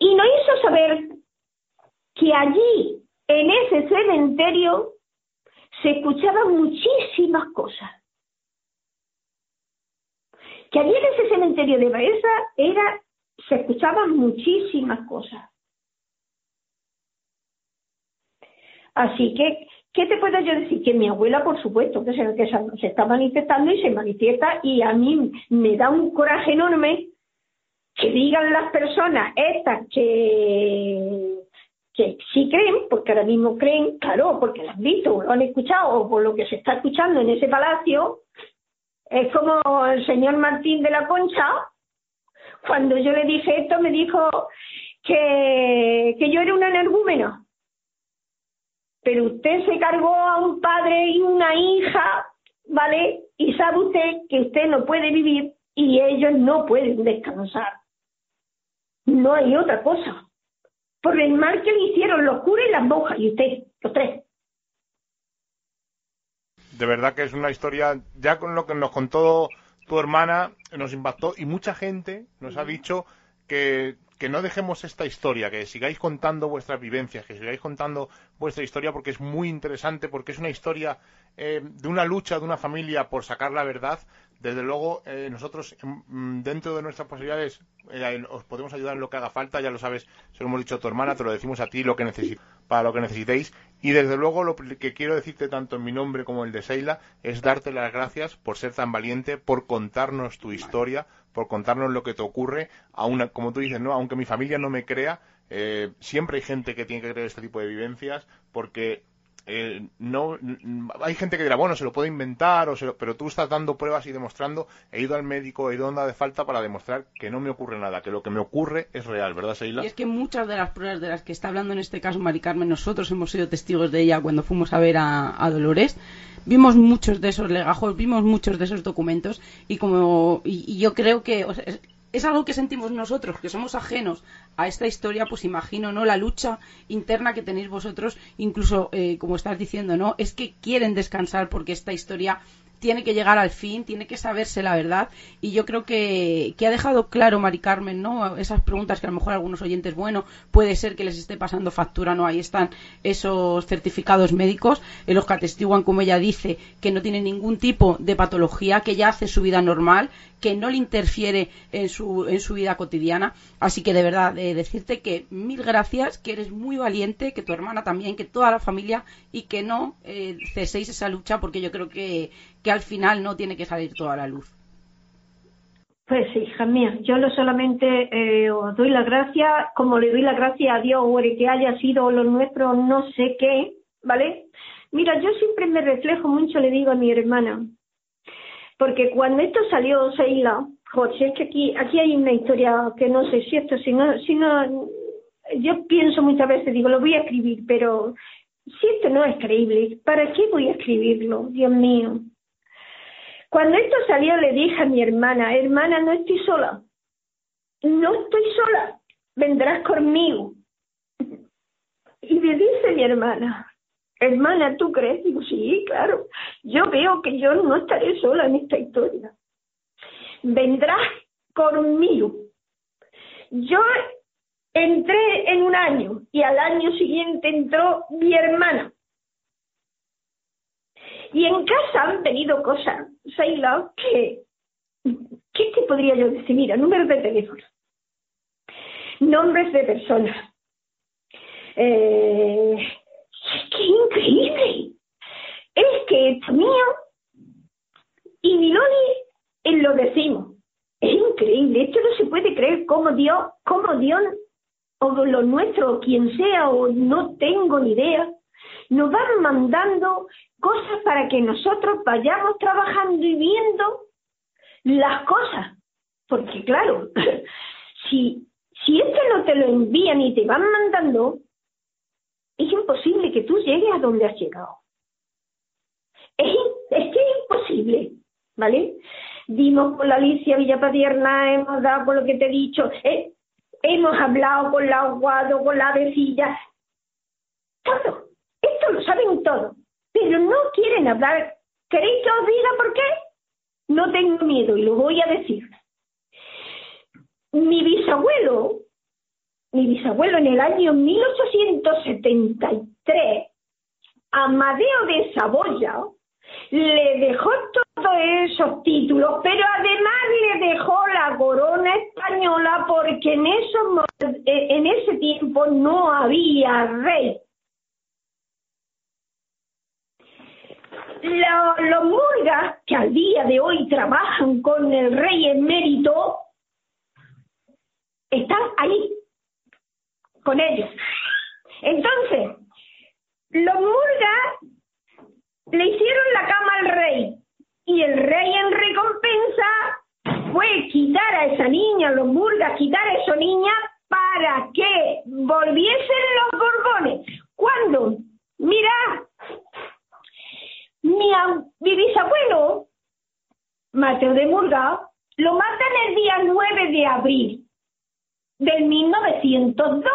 [0.02, 1.08] Y nos hizo saber
[2.14, 4.94] que allí, en ese cementerio,
[5.80, 7.88] se escuchaban muchísimas cosas.
[10.72, 13.00] Que allí en ese cementerio de Baeza era,
[13.48, 15.48] se escuchaban muchísimas cosas.
[18.96, 20.82] Así que, ¿qué te puedo yo decir?
[20.82, 22.50] Que mi abuela, por supuesto, que se, que
[22.80, 27.11] se está manifestando y se manifiesta y a mí me da un coraje enorme
[27.94, 31.38] que digan las personas estas que
[31.94, 36.00] que sí creen, porque ahora mismo creen, claro, porque lo han visto lo han escuchado
[36.00, 38.20] o por lo que se está escuchando en ese palacio,
[39.10, 41.46] es como el señor Martín de la Concha,
[42.66, 44.30] cuando yo le dije esto, me dijo
[45.02, 47.44] que, que yo era una energúmena.
[49.02, 52.26] Pero usted se cargó a un padre y una hija,
[52.68, 53.24] ¿vale?
[53.36, 57.81] Y sabe usted que usted no puede vivir y ellos no pueden descansar.
[59.06, 60.28] No hay otra cosa
[61.02, 64.22] por el mal que le hicieron los curas y las monjas, y usted, los tres.
[66.78, 69.48] De verdad que es una historia, ya con lo que nos contó
[69.86, 73.04] tu hermana, nos impactó y mucha gente nos ha dicho
[73.46, 78.08] que, que no dejemos esta historia, que sigáis contando vuestras vivencias, que sigáis contando
[78.38, 80.98] vuestra historia porque es muy interesante, porque es una historia
[81.36, 83.98] eh, de una lucha de una familia por sacar la verdad,
[84.38, 89.10] desde luego, eh, nosotros, mm, dentro de nuestras posibilidades, eh, os podemos ayudar en lo
[89.10, 91.32] que haga falta, ya lo sabes, se lo hemos dicho a tu hermana, te lo
[91.32, 92.04] decimos a ti lo que
[92.72, 93.52] para lo que necesitéis.
[93.82, 97.00] Y desde luego, lo que quiero decirte tanto en mi nombre como el de Seila
[97.22, 102.02] es darte las gracias por ser tan valiente, por contarnos tu historia, por contarnos lo
[102.02, 103.92] que te ocurre, aun, como tú dices, ¿no?
[103.92, 105.20] aunque mi familia no me crea,
[105.50, 109.02] eh, siempre hay gente que tiene que creer este tipo de vivencias, porque
[109.46, 110.38] eh, no
[111.00, 114.06] hay gente que dirá bueno se lo puede inventar o pero tú estás dando pruebas
[114.06, 117.40] y demostrando he ido al médico he ido donde de falta para demostrar que no
[117.40, 120.06] me ocurre nada que lo que me ocurre es real verdad Seila y es que
[120.06, 123.10] muchas de las pruebas de las que está hablando en este caso Mari Carmen nosotros
[123.10, 125.96] hemos sido testigos de ella cuando fuimos a ver a, Dolores.
[126.44, 131.22] Vimos muchos de esos legajos vimos muchos de esos documentos y como y, yo creo
[131.22, 131.46] que
[132.12, 134.22] es algo que sentimos nosotros, que somos ajenos
[134.56, 136.04] a esta historia, pues imagino, ¿no?
[136.04, 136.58] La lucha
[136.88, 140.14] interna que tenéis vosotros, incluso, eh, como estás diciendo, ¿no?
[140.18, 142.40] Es que quieren descansar porque esta historia
[142.82, 145.08] tiene que llegar al fin, tiene que saberse la verdad.
[145.40, 148.36] Y yo creo que, que ha dejado claro Mari Carmen, ¿no?
[148.36, 151.70] Esas preguntas que a lo mejor algunos oyentes, bueno, puede ser que les esté pasando
[151.70, 152.26] factura, ¿no?
[152.26, 152.70] Ahí están
[153.04, 157.96] esos certificados médicos en los que atestiguan, como ella dice, que no tiene ningún tipo
[158.00, 160.10] de patología, que ya hace su vida normal,
[160.40, 163.32] que no le interfiere en su, en su vida cotidiana.
[163.60, 167.52] Así que de verdad, eh, decirte que mil gracias, que eres muy valiente, que tu
[167.52, 171.70] hermana también, que toda la familia y que no eh, ceséis esa lucha porque yo
[171.70, 172.32] creo que,
[172.62, 174.56] que al final no tiene que salir toda la luz.
[176.06, 180.36] Pues hija mía, yo no solamente eh, os doy las gracias, como le doy las
[180.36, 181.04] gracias a Dios
[181.38, 184.46] que haya sido lo nuestro, no sé qué, ¿vale?
[184.90, 187.64] Mira, yo siempre me reflejo mucho, le digo a mi hermana,
[188.78, 193.24] porque cuando esto salió, Seila, José, es que aquí, aquí hay una historia que no
[193.30, 194.88] sé si esto, si no, si no,
[195.60, 198.14] yo pienso muchas veces, digo, lo voy a escribir, pero
[198.66, 201.46] si esto no es creíble, ¿para qué voy a escribirlo?
[201.50, 202.20] Dios mío.
[203.52, 206.80] Cuando esto salió le dije a mi hermana, hermana, no estoy sola.
[207.82, 208.98] No estoy sola.
[209.36, 210.54] Vendrás conmigo.
[212.22, 213.70] Y me dice mi hermana,
[214.20, 215.22] hermana, ¿tú crees?
[215.22, 216.28] Digo, sí, claro.
[216.62, 219.34] Yo veo que yo no estaré sola en esta historia.
[220.42, 221.06] Vendrás
[221.52, 222.34] conmigo.
[223.50, 223.80] Yo
[224.72, 228.90] entré en un año y al año siguiente entró mi hermana.
[231.32, 234.42] Y en casa han tenido cosas, Seila, que,
[235.04, 236.54] ¿qué te podría yo decir?
[236.54, 237.62] Mira, números de teléfono,
[239.20, 240.36] nombres de personas.
[241.76, 242.76] Eh,
[243.70, 244.92] ¡Qué increíble!
[245.74, 246.84] Es que esto mío
[248.42, 249.22] y Miloni
[249.94, 250.56] decimos.
[251.00, 254.20] Es increíble, esto no se puede creer cómo Dios, cómo Dios,
[255.00, 258.30] o lo nuestro, o quien sea, o no tengo ni idea,
[258.92, 260.28] nos van mandando
[260.60, 264.02] cosas para que nosotros vayamos trabajando y viendo
[264.84, 265.78] las cosas.
[266.28, 267.08] Porque claro,
[268.10, 268.46] si,
[268.84, 271.38] si esto no te lo envían y te van mandando,
[272.58, 274.76] es imposible que tú llegues a donde has llegado.
[276.36, 276.54] Es,
[276.90, 278.12] es que es imposible,
[278.56, 278.98] ¿vale?
[279.48, 283.32] Dimos con la Alicia Villapadierna, hemos dado con lo que te he dicho, eh,
[283.82, 286.58] hemos hablado con la Aguado, con la Vecilla,
[287.82, 288.31] todo.
[288.82, 289.76] Esto lo saben todo,
[290.12, 291.54] pero no quieren hablar.
[291.88, 293.02] ¿Queréis que os diga por qué?
[293.88, 295.62] No tengo miedo y lo voy a decir.
[297.52, 298.80] Mi bisabuelo,
[299.72, 303.46] mi bisabuelo en el año 1873,
[304.32, 306.00] Amadeo de Saboya,
[306.70, 307.50] le dejó
[307.94, 308.12] todos
[308.50, 314.04] esos títulos, pero además le dejó la corona española porque en, esos,
[314.44, 317.38] en ese tiempo no había rey.
[321.22, 326.38] Los murgas que al día de hoy trabajan con el rey emérito
[328.30, 329.12] están ahí
[330.42, 330.90] con ellos.
[331.82, 332.56] Entonces,
[333.50, 334.74] los murgas
[335.70, 337.36] le hicieron la cama al rey
[337.86, 343.36] y el rey en recompensa fue quitar a esa niña, los murgas, quitar a esa
[343.36, 343.72] niña
[344.08, 347.26] para que volviesen los borbones.
[347.54, 348.18] ¿Cuándo?
[351.80, 352.88] Mi, bisabuelo,
[353.92, 355.00] Mateo de Murga,
[355.36, 357.68] lo matan el día 9 de abril
[358.58, 360.12] del 1902.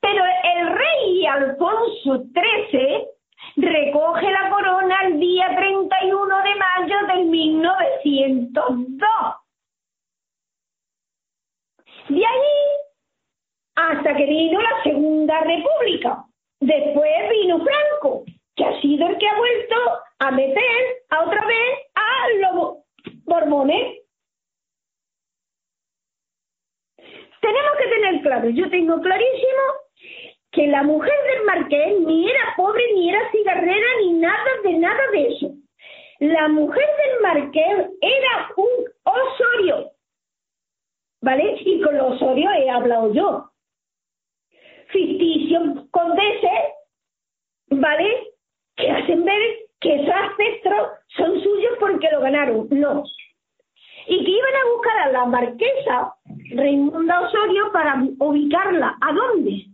[0.00, 3.06] Pero el rey Alfonso XIII
[3.56, 9.08] recoge la corona el día 31 de mayo del 1902.
[12.08, 12.80] De ahí
[13.76, 16.24] hasta que vino la Segunda República.
[16.60, 18.24] Después vino Franco
[18.60, 19.76] que ha sido el que ha vuelto
[20.18, 22.76] a meter a otra vez a los
[23.24, 24.02] borbones.
[27.40, 29.62] Tenemos que tener claro, yo tengo clarísimo
[30.52, 35.10] que la mujer del marqués ni era pobre, ni era cigarrera, ni nada de nada
[35.12, 35.54] de eso.
[36.18, 39.92] La mujer del marqués era un osorio.
[41.22, 41.56] ¿Vale?
[41.60, 43.50] Y con los osorios he hablado yo.
[44.88, 46.74] Ficticio condese,
[47.70, 48.29] ¿vale?
[48.80, 49.42] Que hacen ver
[49.80, 52.66] que esos ancestros son suyos porque lo ganaron.
[52.70, 53.04] No.
[54.06, 56.14] Y que iban a buscar a la marquesa
[56.54, 58.96] Raimunda Osorio para ubicarla.
[59.00, 59.66] ¿A dónde?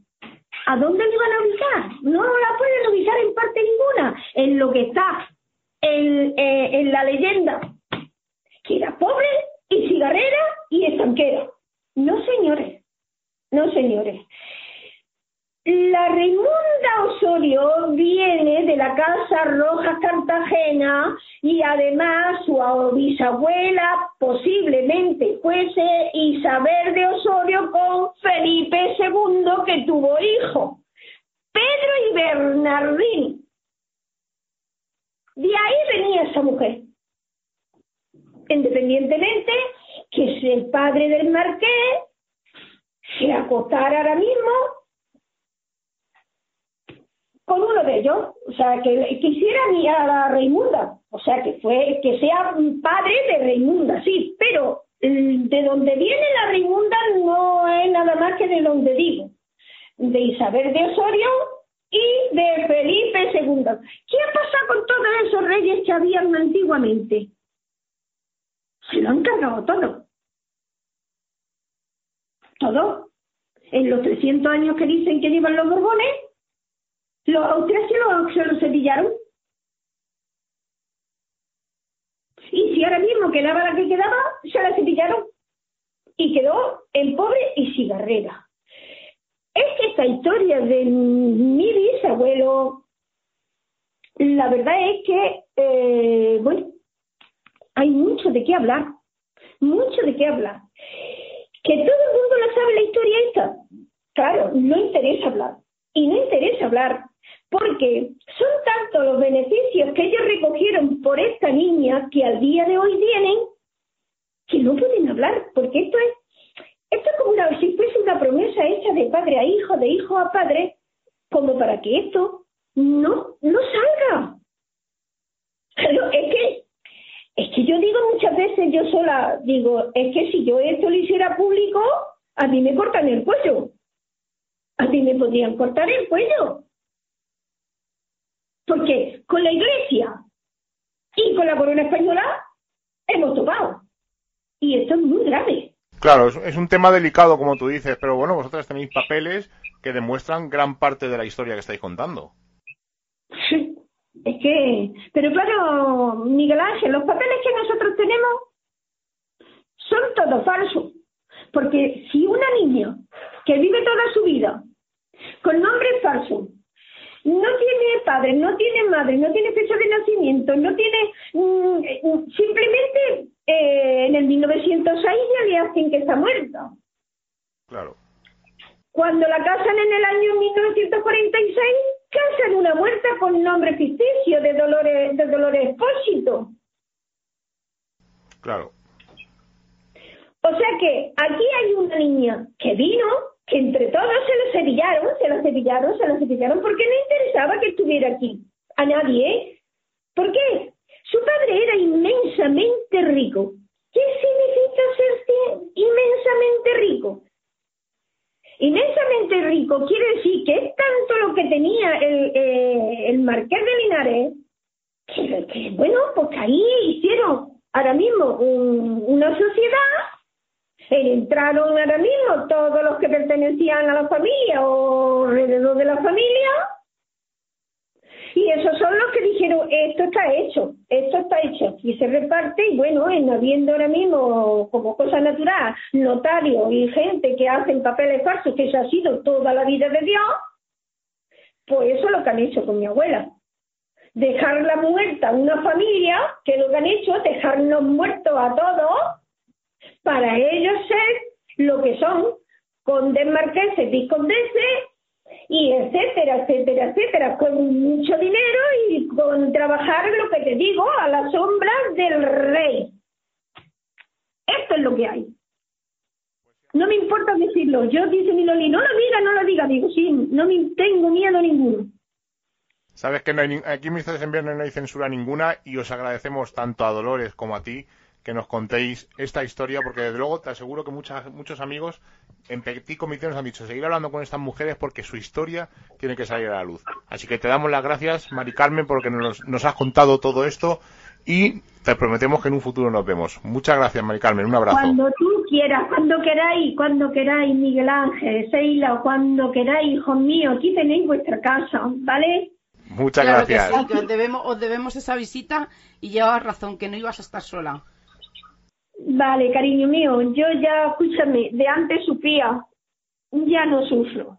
[0.67, 2.03] ¿A dónde la iban a ubicar?
[2.03, 4.25] No la pueden ubicar en parte ninguna.
[4.35, 5.29] En lo que está
[5.81, 7.61] en, eh, en la leyenda.
[8.65, 9.29] Que era pobre
[9.69, 11.49] y cigarrera y estanquera.
[11.95, 12.83] No, señores.
[13.53, 14.21] No, señores.
[15.67, 22.57] La Raimunda Osorio viene de la Casa Roja Cartagena y además su
[22.95, 30.83] bisabuela posiblemente fuese Isabel de Osorio con Felipe II que tuvo hijo,
[31.51, 33.47] Pedro y Bernardín.
[35.35, 36.83] De ahí venía esa mujer.
[38.49, 39.53] Independientemente
[40.13, 42.05] que si el padre del marqués
[43.19, 44.76] se acostara ahora mismo
[47.47, 51.55] con uno de ellos, o sea, que quisiera ni a la Reimunda, o sea, que
[51.63, 57.69] fue que sea padre de Reimunda, sí, pero mm, de donde viene la Reimunda no
[57.69, 59.31] es nada más que de donde digo,
[59.97, 61.29] de Isabel de Osorio
[61.89, 63.65] y de Felipe II.
[63.65, 67.29] ¿Qué ha pasado con todos esos reyes que habían antiguamente?
[68.91, 70.07] Se lo han cargado todo.
[72.59, 73.11] Todo.
[73.71, 76.26] En los 300 años que dicen que llevan los Borbones,
[77.27, 79.13] los austriacos se lo cepillaron.
[82.53, 85.25] Y si ahora mismo quedaba la que quedaba, se la cepillaron.
[86.17, 88.47] Y quedó el pobre y cigarrera.
[89.55, 92.85] Es que esta historia de mi bisabuelo,
[94.17, 96.73] la verdad es que, eh, bueno,
[97.75, 98.87] hay mucho de qué hablar.
[99.61, 100.61] Mucho de qué hablar.
[101.63, 103.57] Que todo el mundo la sabe la historia esta.
[104.15, 105.57] Claro, no interesa hablar.
[105.93, 107.05] Y no interesa hablar
[107.51, 112.79] porque son tantos los beneficios que ellos recogieron por esta niña que al día de
[112.79, 113.39] hoy tienen
[114.49, 118.65] que no pueden hablar, porque esto es, esto es como una, si fuese una promesa
[118.65, 120.77] hecha de padre a hijo, de hijo a padre,
[121.31, 122.45] como para que esto
[122.75, 124.37] no, no salga.
[125.77, 126.65] Pero es que,
[127.37, 130.97] es que yo digo muchas veces, yo sola digo, es que si yo esto lo
[130.97, 131.83] hiciera público,
[132.37, 133.71] a mí me cortan el cuello.
[134.79, 136.66] A mí me podrían cortar el cuello.
[138.67, 140.15] Porque con la Iglesia
[141.17, 142.45] y con la corona española
[143.07, 143.83] hemos topado.
[144.61, 145.75] Y esto es muy grave.
[146.01, 149.51] Claro, es, un tema delicado, como tú dices, pero bueno, vosotras tenéis papeles
[149.83, 152.33] que demuestran gran parte de la historia que estáis contando.
[153.49, 153.77] Sí,
[154.25, 158.33] es que, pero claro, Miguel Ángel, los papeles que nosotros tenemos
[159.77, 160.93] son todos falsos.
[161.53, 162.97] Porque si una niña
[163.45, 164.63] que vive toda su vida
[165.43, 166.49] con nombre falso,
[167.27, 171.13] no tiene padre, no tiene madre, no tiene fecha de nacimiento, no tiene.
[171.33, 172.01] Mm, eh,
[172.37, 176.71] simplemente eh, en el 1906 ya le hacen que está muerta.
[177.69, 177.97] Claro.
[178.93, 181.65] Cuando la casan en el año 1946,
[182.11, 186.51] casan una muerta con nombre ficticio de Dolores, de Dolores Expósito.
[188.41, 188.71] Claro.
[190.43, 193.05] O sea que aquí hay una niña que vino,
[193.49, 197.69] entre todos se lo sevillaron, se lo sevillaron, se lo sevillaron, porque no interesaba que
[197.69, 198.41] estuviera aquí.
[198.77, 199.61] A nadie.
[200.15, 200.73] ¿Por qué?
[201.05, 203.53] Su padre era inmensamente rico.
[203.93, 205.17] ¿Qué significa ser
[205.75, 207.23] inmensamente rico?
[208.59, 213.83] Inmensamente rico quiere decir que es tanto lo que tenía el, eh, el marqués de
[213.83, 214.33] Linares,
[215.53, 220.16] que, bueno, pues ahí hicieron ahora mismo una sociedad
[220.91, 226.51] entraron ahora mismo todos los que pertenecían a la familia o alrededor de la familia.
[228.35, 232.69] Y esos son los que dijeron esto está hecho, esto está hecho y se reparte
[232.71, 238.23] y bueno, en habiendo ahora mismo como cosa natural notarios y gente que hacen papeles
[238.23, 240.23] falsos, que eso ha sido toda la vida de Dios,
[241.67, 243.31] pues eso es lo que han hecho con mi abuela.
[244.13, 249.26] Dejarla muerta a una familia, que lo que han hecho, dejarnos muertos a todos
[250.03, 252.35] para ellos ser lo que son
[252.83, 254.85] condes marqueses, viscondeses
[255.49, 258.61] y etcétera, etcétera, etcétera, con mucho dinero
[258.91, 262.93] y con trabajar lo que te digo a la sombra del rey.
[264.47, 265.27] Esto es lo que hay.
[266.75, 267.85] No me importa decirlo.
[267.85, 269.67] Yo dice mi Loli, no lo diga, no lo diga.
[269.67, 271.87] Digo, sí, no me tengo miedo ninguno.
[272.93, 276.55] Sabes que no hay, aquí en Ministerios en no hay censura ninguna y os agradecemos
[276.55, 277.87] tanto a Dolores como a ti
[278.27, 282.01] que nos contéis esta historia, porque desde luego te aseguro que muchas, muchos amigos
[282.49, 285.69] en Petit Comité nos han dicho seguir hablando con estas mujeres porque su historia
[286.01, 286.83] tiene que salir a la luz.
[287.09, 290.81] Así que te damos las gracias, Mari Carmen, porque nos, nos has contado todo esto
[291.25, 293.39] y te prometemos que en un futuro nos vemos.
[293.45, 294.47] Muchas gracias, Mari Carmen.
[294.47, 294.77] Un abrazo.
[294.81, 300.75] Cuando tú quieras, cuando queráis, cuando queráis, Miguel Ángel, Seila, cuando queráis, hijos míos, aquí
[300.75, 302.51] tenéis vuestra casa, ¿vale?
[302.89, 303.71] Muchas gracias.
[303.73, 305.69] os, debemos, os debemos esa visita
[306.01, 307.85] y llevas razón, que no ibas a estar sola.
[308.99, 312.65] Vale, cariño mío, yo ya, escúchame, de antes sufría,
[313.31, 314.39] ya no sufro.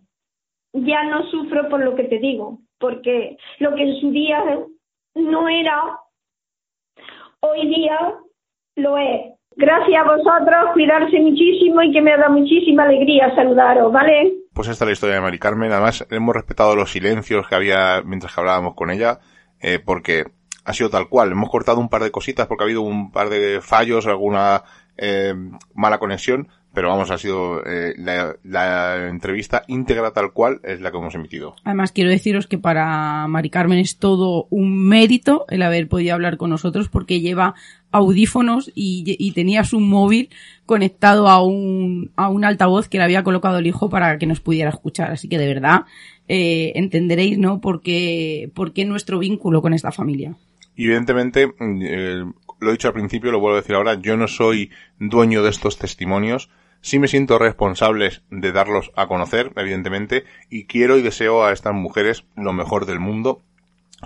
[0.73, 4.43] Ya no sufro por lo que te digo, porque lo que en su día
[5.15, 5.99] no era,
[7.41, 8.15] hoy día
[8.75, 9.33] lo es.
[9.55, 14.33] Gracias a vosotros, cuidarse muchísimo y que me da muchísima alegría saludaros, ¿vale?
[14.53, 15.71] Pues esta es la historia de Mari Carmen.
[15.71, 19.19] Además, hemos respetado los silencios que había mientras que hablábamos con ella,
[19.59, 20.25] eh, porque
[20.67, 21.31] ha sido tal cual.
[21.31, 24.63] Hemos cortado un par de cositas porque ha habido un par de fallos, alguna
[24.97, 25.33] eh,
[25.73, 27.95] mala conexión, pero vamos, ha sido eh,
[28.43, 31.55] la, entrevista íntegra tal cual es la que hemos emitido.
[31.63, 36.35] Además, quiero deciros que para Mari Carmen es todo un mérito el haber podido hablar
[36.35, 37.55] con nosotros porque lleva
[37.91, 40.29] audífonos y, tenía su móvil
[40.65, 44.41] conectado a un, a un altavoz que le había colocado el hijo para que nos
[44.41, 45.11] pudiera escuchar.
[45.11, 45.85] Así que de verdad
[46.27, 47.61] eh, entenderéis, ¿no?
[47.61, 50.35] Por qué, por qué nuestro vínculo con esta familia.
[50.77, 52.25] Y evidentemente, mm, eh,
[52.59, 55.49] lo he dicho al principio, lo vuelvo a decir ahora, yo no soy dueño de
[55.49, 56.51] estos testimonios,
[56.81, 61.73] sí me siento responsable de darlos a conocer, evidentemente, y quiero y deseo a estas
[61.73, 63.41] mujeres lo mejor del mundo.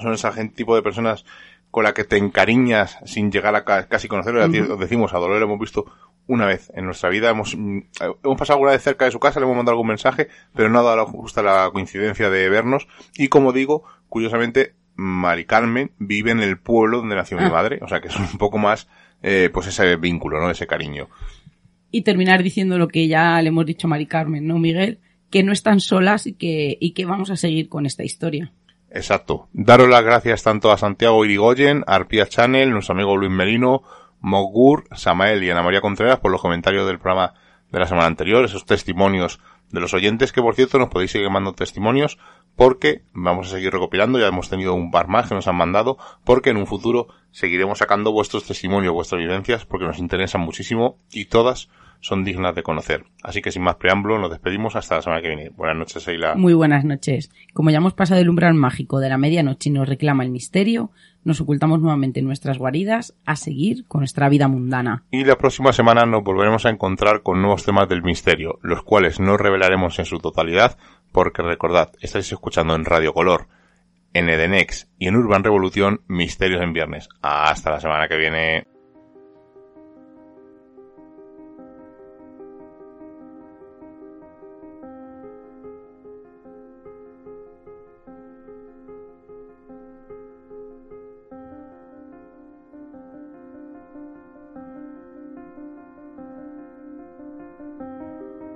[0.02, 1.26] Son esa gente, tipo de personas
[1.72, 4.48] con la que te encariñas sin llegar a casi conocerlo.
[4.78, 5.86] Decimos, a Dolores lo hemos visto
[6.28, 7.30] una vez en nuestra vida.
[7.30, 7.80] Hemos, mm,
[8.24, 10.80] hemos pasado alguna vez cerca de su casa, le hemos mandado algún mensaje, pero no
[10.80, 12.88] ha dado justa la coincidencia de vernos.
[13.16, 17.50] Y como digo, curiosamente, Mari Carmen vive en el pueblo donde nació mi ah.
[17.50, 18.88] madre, o sea que es un poco más,
[19.24, 20.50] eh, pues ese vínculo, ¿no?
[20.50, 21.10] Ese cariño.
[21.90, 25.00] Y terminar diciendo lo que ya le hemos dicho a Mari Carmen, ¿no, Miguel?
[25.30, 28.54] Que no están solas y que, y que vamos a seguir con esta historia.
[28.92, 29.48] Exacto.
[29.54, 33.84] Daros las gracias tanto a Santiago Irigoyen, a Arpia Channel, nuestro amigo Luis Merino,
[34.20, 37.34] Mogur, Samael y Ana María Contreras por los comentarios del programa
[37.72, 39.40] de la semana anterior, esos testimonios
[39.72, 42.18] de los oyentes, que por cierto nos podéis seguir mandando testimonios
[42.56, 45.98] porque vamos a seguir recopilando, ya hemos tenido un par más que nos han mandado,
[46.24, 51.26] porque en un futuro seguiremos sacando vuestros testimonios, vuestras vivencias, porque nos interesan muchísimo y
[51.26, 51.70] todas
[52.02, 53.06] son dignas de conocer.
[53.24, 55.50] Así que sin más preámbulo, nos despedimos hasta la semana que viene.
[55.50, 56.36] Buenas noches, Eila.
[56.36, 57.32] Muy buenas noches.
[57.54, 60.92] Como ya hemos pasado el umbral mágico de la medianoche y nos reclama el misterio,
[61.24, 65.04] nos ocultamos nuevamente en nuestras guaridas a seguir con nuestra vida mundana.
[65.12, 69.20] Y la próxima semana nos volveremos a encontrar con nuevos temas del misterio, los cuales
[69.20, 70.78] no revelaremos en su totalidad,
[71.12, 73.48] porque recordad, estáis escuchando en Radio Color,
[74.14, 77.10] en Edenex y en Urban Revolución Misterios en Viernes.
[77.22, 78.68] Hasta la semana que viene.